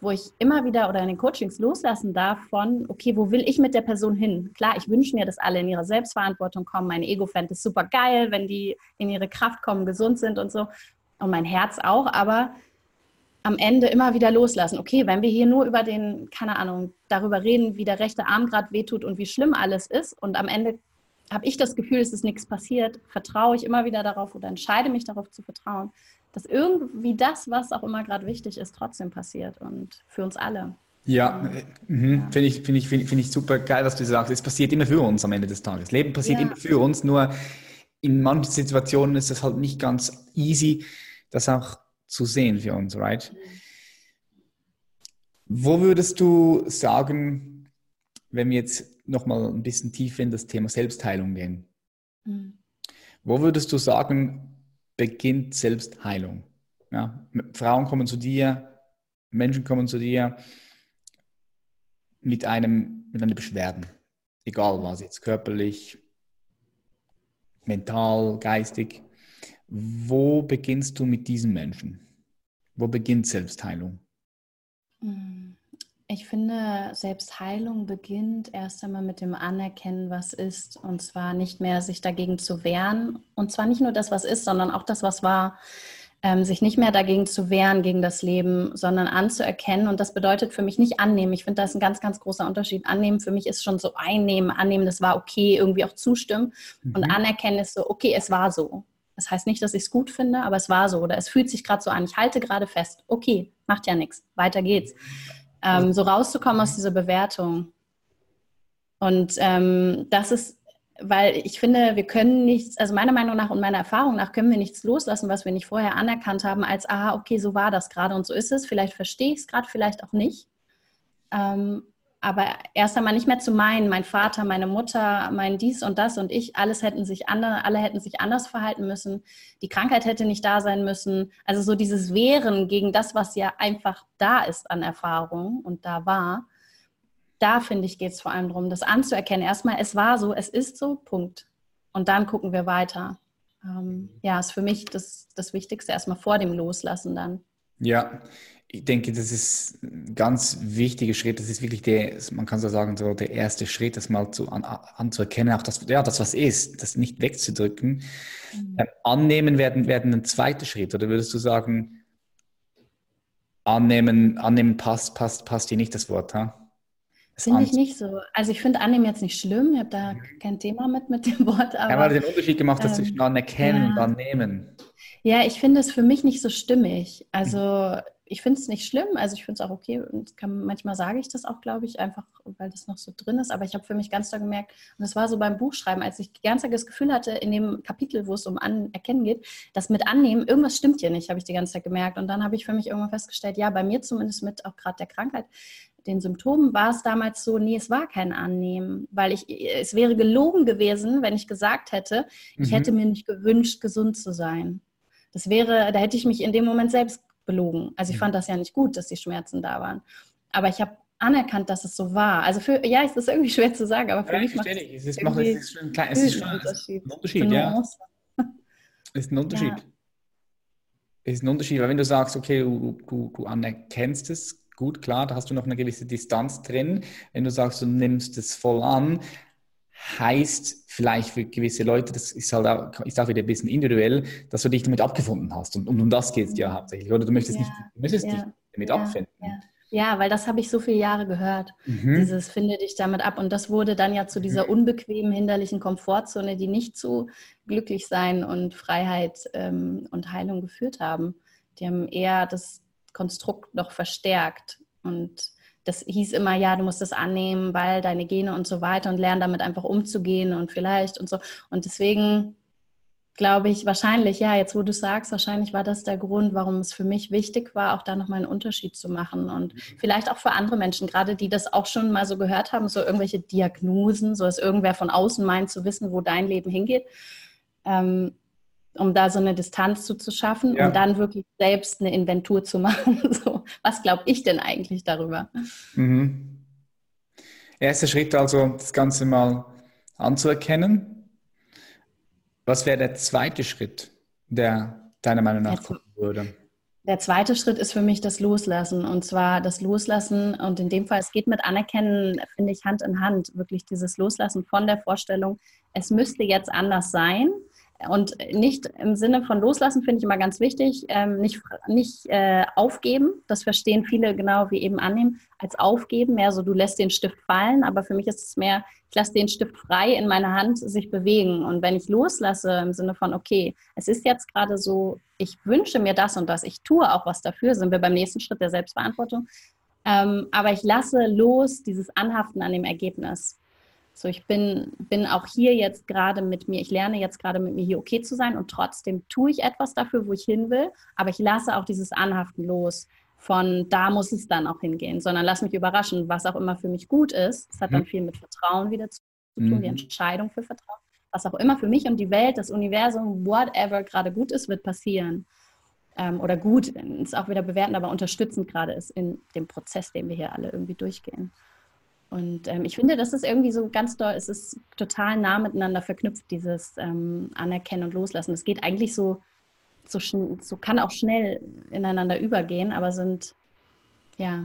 [0.00, 3.58] wo ich immer wieder oder in den Coachings loslassen darf von, okay, wo will ich
[3.58, 4.52] mit der Person hin?
[4.54, 6.88] Klar, ich wünsche mir, dass alle in ihre Selbstverantwortung kommen.
[6.88, 10.50] Mein Ego fände es super geil, wenn die in ihre Kraft kommen, gesund sind und
[10.50, 10.68] so.
[11.18, 12.54] Und mein Herz auch, aber
[13.42, 14.78] am Ende immer wieder loslassen.
[14.78, 18.46] Okay, wenn wir hier nur über den, keine Ahnung, darüber reden, wie der rechte Arm
[18.46, 20.78] gerade wehtut und wie schlimm alles ist und am Ende
[21.30, 24.90] habe ich das Gefühl, es ist nichts passiert, vertraue ich immer wieder darauf oder entscheide
[24.90, 25.92] mich darauf zu vertrauen,
[26.32, 30.74] dass irgendwie das, was auch immer gerade wichtig ist, trotzdem passiert und für uns alle.
[31.04, 31.50] Ja,
[31.86, 32.14] mhm.
[32.14, 32.30] ja.
[32.30, 34.30] finde ich, find ich, find, find ich super geil, was du sagst.
[34.32, 35.92] Es passiert immer für uns am Ende des Tages.
[35.92, 36.46] Leben passiert ja.
[36.46, 37.32] immer für uns, nur
[38.00, 40.84] in manchen Situationen ist es halt nicht ganz easy,
[41.30, 43.32] das auch zu sehen für uns, right?
[43.32, 43.60] Mhm.
[45.52, 47.68] Wo würdest du sagen,
[48.30, 51.68] wenn wir jetzt nochmal ein bisschen tiefer in das Thema Selbstheilung gehen.
[52.24, 52.58] Mhm.
[53.22, 54.56] Wo würdest du sagen,
[54.96, 56.44] beginnt Selbstheilung?
[56.90, 58.80] Ja, Frauen kommen zu dir,
[59.30, 60.36] Menschen kommen zu dir
[62.20, 63.86] mit einem mit einer Beschwerden,
[64.44, 65.98] egal was jetzt körperlich,
[67.64, 69.02] mental, geistig.
[69.66, 72.00] Wo beginnst du mit diesen Menschen?
[72.74, 74.00] Wo beginnt Selbstheilung?
[75.00, 75.49] Mhm.
[76.12, 80.76] Ich finde, Selbstheilung beginnt erst einmal mit dem Anerkennen, was ist.
[80.76, 83.22] Und zwar nicht mehr sich dagegen zu wehren.
[83.36, 85.56] Und zwar nicht nur das, was ist, sondern auch das, was war.
[86.20, 89.86] Ähm, sich nicht mehr dagegen zu wehren, gegen das Leben, sondern anzuerkennen.
[89.86, 91.32] Und das bedeutet für mich nicht annehmen.
[91.32, 92.86] Ich finde, da ist ein ganz, ganz großer Unterschied.
[92.86, 96.54] Annehmen für mich ist schon so einnehmen, annehmen, das war okay, irgendwie auch zustimmen.
[96.82, 96.96] Mhm.
[96.96, 98.82] Und anerkennen ist so, okay, es war so.
[99.14, 100.98] Das heißt nicht, dass ich es gut finde, aber es war so.
[100.98, 102.02] Oder es fühlt sich gerade so an.
[102.02, 103.04] Ich halte gerade fest.
[103.06, 104.24] Okay, macht ja nichts.
[104.34, 104.92] Weiter geht's
[105.62, 107.72] ähm, so rauszukommen aus dieser Bewertung.
[108.98, 110.58] Und ähm, das ist,
[111.00, 114.50] weil ich finde, wir können nichts, also meiner Meinung nach und meiner Erfahrung nach können
[114.50, 117.88] wir nichts loslassen, was wir nicht vorher anerkannt haben, als, aha, okay, so war das
[117.88, 118.66] gerade und so ist es.
[118.66, 120.48] Vielleicht verstehe ich es gerade, vielleicht auch nicht.
[121.30, 121.84] Ähm,
[122.20, 126.18] aber erst einmal nicht mehr zu meinen, mein Vater, meine Mutter, mein dies und das
[126.18, 129.24] und ich, alles hätten sich andere, alle hätten sich anders verhalten müssen.
[129.62, 131.32] Die Krankheit hätte nicht da sein müssen.
[131.46, 136.04] Also so dieses Wehren gegen das, was ja einfach da ist an Erfahrung und da
[136.04, 136.46] war.
[137.38, 139.46] Da finde ich, geht es vor allem darum, das anzuerkennen.
[139.46, 141.46] Erstmal, es war so, es ist so, Punkt.
[141.92, 143.18] Und dann gucken wir weiter.
[143.64, 147.40] Ähm, ja, ist für mich das, das Wichtigste, erstmal vor dem Loslassen dann.
[147.78, 148.20] Ja,
[148.72, 151.40] ich denke, das ist ein ganz wichtiger Schritt.
[151.40, 154.48] Das ist wirklich der, man kann so sagen, so der erste Schritt, das mal zu,
[154.48, 158.02] an, anzuerkennen, auch das, ja, das was ist, das nicht wegzudrücken.
[158.52, 158.76] Mhm.
[158.78, 160.94] Ähm, annehmen werden, werden ein zweiter Schritt.
[160.94, 162.04] Oder würdest du sagen,
[163.64, 166.56] annehmen, annehmen passt, passt, passt dir nicht das Wort, ha?
[167.36, 168.20] Finde ich nicht so.
[168.34, 169.72] Also ich finde annehmen jetzt nicht schlimm.
[169.72, 170.20] Ich habe da mhm.
[170.40, 171.74] kein Thema mit mit dem Wort.
[171.74, 173.88] Aber, ja, weil du den Unterschied gemacht hast ähm, zwischen anerkennen ja.
[173.88, 174.76] und annehmen.
[175.22, 177.26] Ja, ich finde es für mich nicht so stimmig.
[177.32, 177.96] Also
[178.30, 181.18] ich finde es nicht schlimm, also ich finde es auch okay und kann, manchmal sage
[181.18, 183.82] ich das auch, glaube ich, einfach, weil das noch so drin ist, aber ich habe
[183.82, 186.86] für mich ganz doll gemerkt, und das war so beim Buchschreiben, als ich ganz das
[186.86, 191.00] Gefühl hatte, in dem Kapitel, wo es um Anerkennen geht, dass mit Annehmen, irgendwas stimmt
[191.00, 193.10] hier nicht, habe ich die ganze Zeit gemerkt und dann habe ich für mich irgendwann
[193.10, 195.46] festgestellt, ja, bei mir zumindest mit auch gerade der Krankheit,
[196.06, 200.14] den Symptomen war es damals so, nee, es war kein Annehmen, weil ich, es wäre
[200.14, 202.74] gelogen gewesen, wenn ich gesagt hätte, ich mhm.
[202.74, 204.82] hätte mir nicht gewünscht, gesund zu sein.
[205.32, 207.92] Das wäre, da hätte ich mich in dem Moment selbst belogen.
[207.96, 208.20] Also ich mhm.
[208.20, 210.02] fand das ja nicht gut, dass die Schmerzen da waren.
[210.52, 212.42] Aber ich habe anerkannt, dass es so war.
[212.42, 215.06] Also für, ja, es ist irgendwie schwer zu sagen, aber für ja, mich macht es,
[215.06, 217.04] es, macht, es ist schon es ist schon ein Unterschied.
[217.04, 217.82] Ein Unterschied, ja.
[219.12, 219.68] Es ist ein Unterschied.
[219.76, 219.84] Ja.
[221.24, 225.02] Es ist ein Unterschied, weil wenn du sagst, okay, du, du, du anerkennst es, gut,
[225.02, 227.02] klar, da hast du noch eine gewisse Distanz drin.
[227.32, 229.20] Wenn du sagst, du nimmst es voll an,
[230.18, 234.24] heißt vielleicht für gewisse Leute, das ist halt auch, ist auch wieder ein bisschen individuell,
[234.48, 235.76] dass du dich damit abgefunden hast.
[235.76, 237.12] Und, und um das geht es ja hauptsächlich.
[237.12, 239.32] Oder du möchtest, ja, nicht, du möchtest ja, dich damit ja, abfinden.
[239.90, 240.18] Ja.
[240.18, 241.70] weil das habe ich so viele Jahre gehört.
[241.84, 242.16] Mhm.
[242.16, 243.38] Dieses finde dich damit ab.
[243.38, 244.70] Und das wurde dann ja zu dieser mhm.
[244.70, 247.28] unbequemen, hinderlichen Komfortzone, die nicht zu
[247.66, 251.34] Glücklichsein und Freiheit ähm, und Heilung geführt haben.
[251.78, 252.82] Die haben eher das
[253.12, 254.80] Konstrukt noch verstärkt.
[255.02, 255.52] Und
[255.84, 259.18] das hieß immer, ja, du musst das annehmen, weil deine Gene und so weiter und
[259.18, 261.38] lernen damit einfach umzugehen und vielleicht und so.
[261.70, 262.56] Und deswegen
[263.34, 266.92] glaube ich wahrscheinlich, ja, jetzt wo du sagst, wahrscheinlich war das der Grund, warum es
[266.92, 269.48] für mich wichtig war, auch da nochmal einen Unterschied zu machen.
[269.48, 272.88] Und vielleicht auch für andere Menschen, gerade die das auch schon mal so gehört haben,
[272.88, 277.06] so irgendwelche Diagnosen, so dass irgendwer von außen meint zu wissen, wo dein Leben hingeht.
[277.86, 278.34] Ähm,
[278.94, 280.86] um da so eine Distanz zu, zu schaffen ja.
[280.86, 283.20] und dann wirklich selbst eine Inventur zu machen.
[283.32, 285.50] So, was glaube ich denn eigentlich darüber?
[285.94, 286.58] Mhm.
[287.78, 289.64] Erster Schritt also, das Ganze mal
[290.16, 291.28] anzuerkennen.
[292.66, 294.10] Was wäre der zweite Schritt,
[294.48, 296.54] der deiner Meinung nach kommen würde?
[297.04, 299.06] Der zweite Schritt ist für mich das Loslassen.
[299.06, 303.00] Und zwar das Loslassen, und in dem Fall, es geht mit Anerkennen, finde ich, Hand
[303.00, 305.58] in Hand, wirklich dieses Loslassen von der Vorstellung,
[305.94, 307.50] es müsste jetzt anders sein
[308.08, 312.64] und nicht im Sinne von loslassen, finde ich immer ganz wichtig, ähm, nicht, nicht äh,
[312.74, 313.42] aufgeben.
[313.46, 316.34] Das verstehen viele genau wie eben annehmen, als aufgeben.
[316.34, 319.34] Mehr so, du lässt den Stift fallen, aber für mich ist es mehr, ich lasse
[319.34, 321.64] den Stift frei in meiner Hand sich bewegen.
[321.64, 325.98] Und wenn ich loslasse im Sinne von, okay, es ist jetzt gerade so, ich wünsche
[325.98, 328.70] mir das und das, ich tue auch was dafür, sind wir beim nächsten Schritt der
[328.70, 329.46] Selbstverantwortung.
[330.06, 333.59] Ähm, aber ich lasse los dieses Anhaften an dem Ergebnis.
[334.20, 337.74] So, ich bin, bin auch hier jetzt gerade mit mir, ich lerne jetzt gerade mit
[337.74, 340.90] mir hier okay zu sein und trotzdem tue ich etwas dafür, wo ich hin will,
[341.16, 343.06] aber ich lasse auch dieses Anhaften los
[343.40, 346.88] von da muss es dann auch hingehen, sondern lass mich überraschen, was auch immer für
[346.88, 347.70] mich gut ist.
[347.70, 348.06] Das hat dann mhm.
[348.06, 349.22] viel mit Vertrauen wieder zu
[349.56, 349.80] tun, mhm.
[349.80, 350.98] die Entscheidung für Vertrauen.
[351.32, 354.82] Was auch immer für mich und die Welt, das Universum, whatever gerade gut ist, wird
[354.82, 355.46] passieren.
[356.18, 360.28] Ähm, oder gut, ist auch wieder bewertend, aber unterstützend gerade ist in dem Prozess, den
[360.28, 361.50] wir hier alle irgendwie durchgehen.
[362.30, 366.00] Und ähm, ich finde, das ist irgendwie so ganz doll, es ist total nah miteinander
[366.00, 368.52] verknüpft, dieses ähm, Anerkennen und Loslassen.
[368.52, 369.42] Es geht eigentlich so,
[370.06, 370.20] so,
[370.60, 373.54] so kann auch schnell ineinander übergehen, aber sind,
[374.38, 374.64] ja,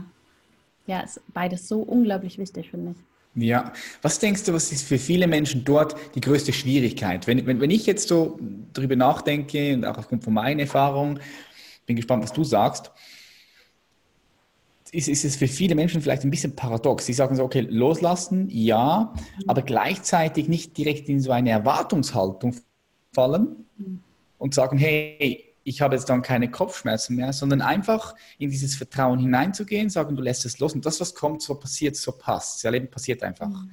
[0.86, 3.42] ja, ist beides so unglaublich wichtig, finde ich.
[3.42, 7.26] Ja, was denkst du, was ist für viele Menschen dort die größte Schwierigkeit?
[7.26, 8.38] Wenn, wenn, wenn ich jetzt so
[8.72, 11.18] drüber nachdenke und auch aufgrund von meiner Erfahrung,
[11.84, 12.92] bin gespannt, was du sagst,
[14.96, 17.04] ist, ist es für viele Menschen vielleicht ein bisschen paradox.
[17.04, 19.44] Sie sagen so, okay, loslassen, ja, mhm.
[19.46, 22.56] aber gleichzeitig nicht direkt in so eine Erwartungshaltung
[23.12, 24.00] fallen mhm.
[24.38, 29.18] und sagen, hey, ich habe jetzt dann keine Kopfschmerzen mehr, sondern einfach in dieses Vertrauen
[29.18, 32.64] hineinzugehen, sagen, du lässt es los und das, was kommt, so passiert, so passt.
[32.64, 33.48] Das Leben passiert einfach.
[33.48, 33.70] Mhm.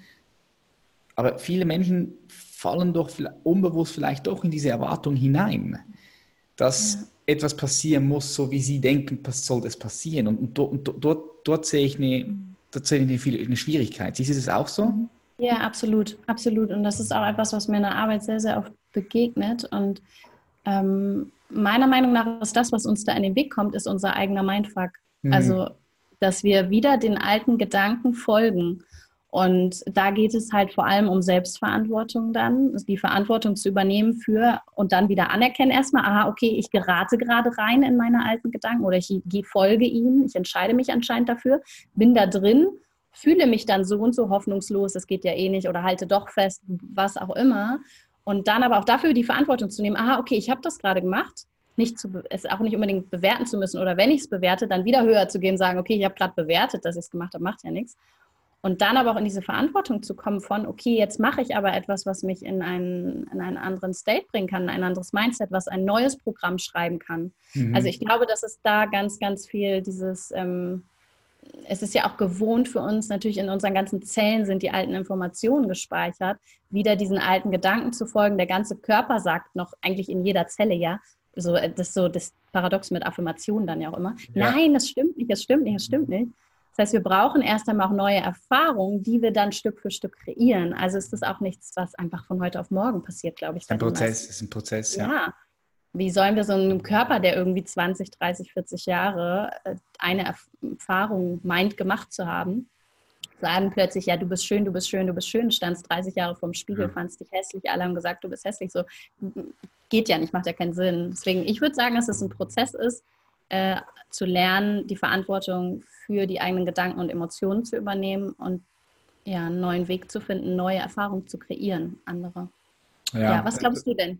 [1.15, 3.12] Aber viele Menschen fallen doch
[3.43, 5.79] unbewusst vielleicht doch in diese Erwartung hinein,
[6.55, 10.27] dass ja etwas passieren muss, so wie sie denken, soll das passieren.
[10.27, 12.38] Und, und, dort, und dort, dort, sehe ich eine,
[12.71, 14.15] dort sehe ich eine, eine Schwierigkeit.
[14.15, 14.93] Siehst du das auch so?
[15.38, 16.71] Ja, absolut, absolut.
[16.71, 19.65] Und das ist auch etwas, was mir in der Arbeit sehr, sehr oft begegnet.
[19.65, 20.01] Und
[20.65, 24.15] ähm, meiner Meinung nach ist das, was uns da in den Weg kommt, ist unser
[24.15, 24.91] eigener Mindfuck.
[25.21, 25.33] Mhm.
[25.33, 25.69] Also,
[26.19, 28.83] dass wir wieder den alten Gedanken folgen
[29.34, 34.62] Und da geht es halt vor allem um Selbstverantwortung dann, die Verantwortung zu übernehmen für
[34.76, 38.86] und dann wieder anerkennen erstmal, aha, okay, ich gerate gerade rein in meine alten Gedanken
[38.86, 41.63] oder ich folge ihnen, ich entscheide mich anscheinend dafür,
[41.96, 42.67] bin da drin,
[43.12, 46.30] fühle mich dann so und so hoffnungslos, es geht ja eh nicht oder halte doch
[46.30, 47.80] fest, was auch immer.
[48.24, 51.02] Und dann aber auch dafür die Verantwortung zu nehmen, aha, okay, ich habe das gerade
[51.02, 54.67] gemacht, nicht zu, es auch nicht unbedingt bewerten zu müssen oder wenn ich es bewerte,
[54.67, 57.34] dann wieder höher zu gehen, sagen, okay, ich habe gerade bewertet, dass ich es gemacht
[57.34, 57.98] habe, macht ja nichts.
[58.65, 61.73] Und dann aber auch in diese Verantwortung zu kommen von, okay, jetzt mache ich aber
[61.73, 65.67] etwas, was mich in einen, in einen anderen State bringen kann, ein anderes Mindset, was
[65.67, 67.34] ein neues Programm schreiben kann.
[67.54, 67.76] Mhm.
[67.76, 70.86] Also ich glaube, dass es da ganz, ganz viel dieses, ähm,
[71.67, 74.93] es ist ja auch gewohnt für uns, natürlich in unseren ganzen Zellen sind die alten
[74.93, 78.38] Informationen gespeichert, wieder diesen alten Gedanken zu folgen.
[78.38, 81.02] Der ganze Körper sagt noch eigentlich in jeder Zelle, ja,
[81.36, 84.15] so, äh, das ist so das Paradox mit Affirmationen dann ja auch immer.
[84.34, 84.52] Ja.
[84.52, 86.32] Nein, das stimmt nicht, das stimmt nicht, das stimmt nicht.
[86.75, 90.17] Das heißt, wir brauchen erst einmal auch neue Erfahrungen, die wir dann Stück für Stück
[90.17, 90.73] kreieren.
[90.73, 93.69] Also ist das auch nichts, was einfach von heute auf morgen passiert, glaube ich.
[93.69, 95.07] Ein Prozess, ist ein Prozess, ja.
[95.07, 95.33] ja.
[95.95, 100.36] Wie sollen wir so einem Körper, der irgendwie 20, 30, 40 Jahre äh, eine
[100.71, 102.67] Erfahrung meint, gemacht zu haben,
[103.39, 106.36] sagen plötzlich, ja, du bist schön, du bist schön, du bist schön, standst 30 Jahre
[106.36, 106.89] vorm Spiegel, ja.
[106.89, 108.83] fandst dich hässlich, alle haben gesagt, du bist hässlich, so
[109.89, 111.12] geht ja nicht, macht ja keinen Sinn.
[111.12, 113.03] Deswegen, ich würde sagen, dass es ein Prozess ist,
[113.49, 113.75] äh,
[114.09, 118.63] zu lernen, die Verantwortung für die eigenen Gedanken und Emotionen zu übernehmen und
[119.25, 122.49] ja, einen neuen Weg zu finden, neue Erfahrungen zu kreieren, andere.
[123.13, 124.19] Ja, ja was glaubst du denn?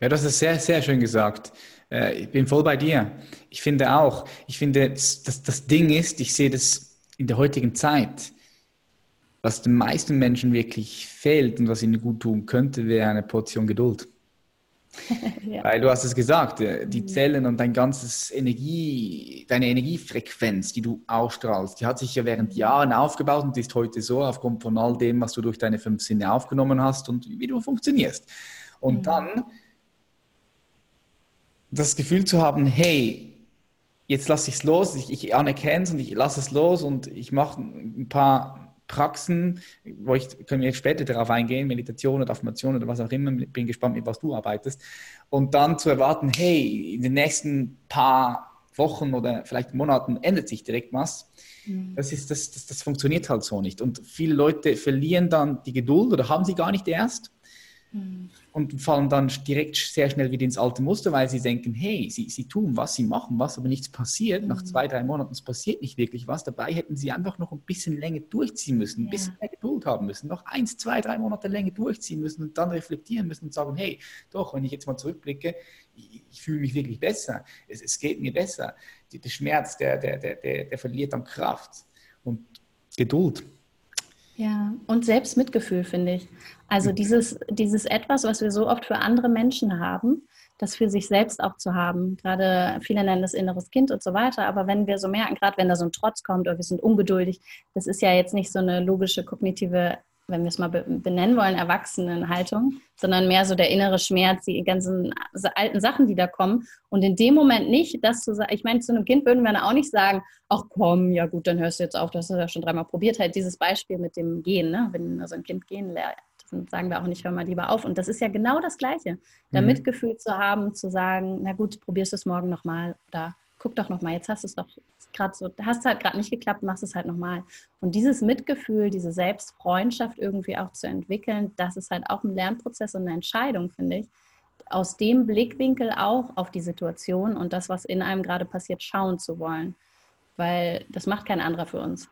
[0.00, 1.52] Ja, das ist sehr, sehr schön gesagt.
[1.90, 3.12] Äh, ich bin voll bei dir.
[3.50, 7.74] Ich finde auch, ich finde, das, das Ding ist, ich sehe das in der heutigen
[7.74, 8.32] Zeit,
[9.42, 13.66] was den meisten Menschen wirklich fehlt und was ihnen gut tun könnte, wäre eine Portion
[13.66, 14.08] Geduld.
[15.46, 15.64] ja.
[15.64, 17.08] Weil du hast es gesagt, äh, die mhm.
[17.08, 22.54] Zellen und dein ganzes Energie, deine Energiefrequenz, die du ausstrahlst, die hat sich ja während
[22.54, 26.02] Jahren aufgebaut und ist heute so aufgrund von all dem, was du durch deine fünf
[26.02, 28.26] Sinne aufgenommen hast und wie du funktionierst.
[28.80, 29.02] Und mhm.
[29.02, 29.44] dann
[31.70, 33.30] das Gefühl zu haben, hey,
[34.06, 37.06] jetzt lasse ich es los, ich, ich anerkenne es und ich lasse es los und
[37.06, 42.74] ich mache ein paar Praxen, wo ich, können wir später darauf eingehen, Meditation oder Affirmation
[42.74, 44.82] oder was auch immer, bin gespannt, mit was du arbeitest.
[45.28, 50.64] Und dann zu erwarten, hey, in den nächsten paar Wochen oder vielleicht Monaten ändert sich
[50.64, 51.30] direkt was.
[51.66, 51.94] Mhm.
[51.94, 53.80] Das, ist, das, das, das funktioniert halt so nicht.
[53.80, 57.30] Und viele Leute verlieren dann die Geduld oder haben sie gar nicht erst
[57.92, 58.30] Mhm.
[58.52, 62.28] Und fallen dann direkt sehr schnell wieder ins alte Muster, weil sie denken, hey, sie,
[62.28, 64.42] sie tun was, sie machen was, aber nichts passiert.
[64.42, 64.48] Mhm.
[64.48, 66.42] Nach zwei, drei Monaten es passiert nicht wirklich was.
[66.42, 69.10] Dabei hätten sie einfach noch ein bisschen länger durchziehen müssen, ein ja.
[69.10, 72.70] bisschen mehr Geduld haben müssen, noch eins, zwei, drei Monate länger durchziehen müssen und dann
[72.70, 75.54] reflektieren müssen und sagen, hey, doch, wenn ich jetzt mal zurückblicke,
[75.94, 78.74] ich, ich fühle mich wirklich besser, es, es geht mir besser.
[79.12, 81.84] der Schmerz, der, der, der, der, der verliert an Kraft
[82.24, 82.46] und
[82.96, 83.44] Geduld.
[84.40, 86.28] Ja, und Selbstmitgefühl, finde ich.
[86.66, 90.26] Also dieses, dieses etwas, was wir so oft für andere Menschen haben,
[90.56, 92.16] das für sich selbst auch zu haben.
[92.16, 94.46] Gerade viele nennen das inneres Kind und so weiter.
[94.46, 96.82] Aber wenn wir so merken, gerade wenn da so ein Trotz kommt oder wir sind
[96.82, 97.38] ungeduldig,
[97.74, 99.98] das ist ja jetzt nicht so eine logische kognitive
[100.30, 105.12] wenn wir es mal benennen wollen, Erwachsenenhaltung, sondern mehr so der innere Schmerz, die ganzen
[105.54, 106.66] alten Sachen, die da kommen.
[106.88, 109.52] Und in dem Moment nicht, das zu sagen, ich meine, zu einem Kind würden wir
[109.52, 112.30] dann auch nicht sagen, ach komm, ja gut, dann hörst du jetzt auf, das hast
[112.30, 113.18] du ja schon dreimal probiert.
[113.18, 114.88] Halt dieses Beispiel mit dem Gehen, ne?
[114.92, 116.16] wenn also ein Kind gehen lernt,
[116.50, 117.84] dann sagen wir auch nicht, hör mal lieber auf.
[117.84, 119.18] Und das ist ja genau das Gleiche.
[119.50, 119.68] Da mhm.
[119.68, 123.88] Mitgefühl zu haben, zu sagen, na gut, probierst du es morgen nochmal oder guck doch
[123.88, 124.68] nochmal, jetzt hast du es doch
[125.12, 127.44] gerade so, hast halt gerade nicht geklappt, machst es halt nochmal.
[127.80, 132.94] Und dieses Mitgefühl, diese Selbstfreundschaft irgendwie auch zu entwickeln, das ist halt auch ein Lernprozess
[132.94, 134.08] und eine Entscheidung, finde ich.
[134.66, 139.18] Aus dem Blickwinkel auch auf die Situation und das, was in einem gerade passiert, schauen
[139.18, 139.74] zu wollen.
[140.36, 142.08] Weil das macht kein anderer für uns.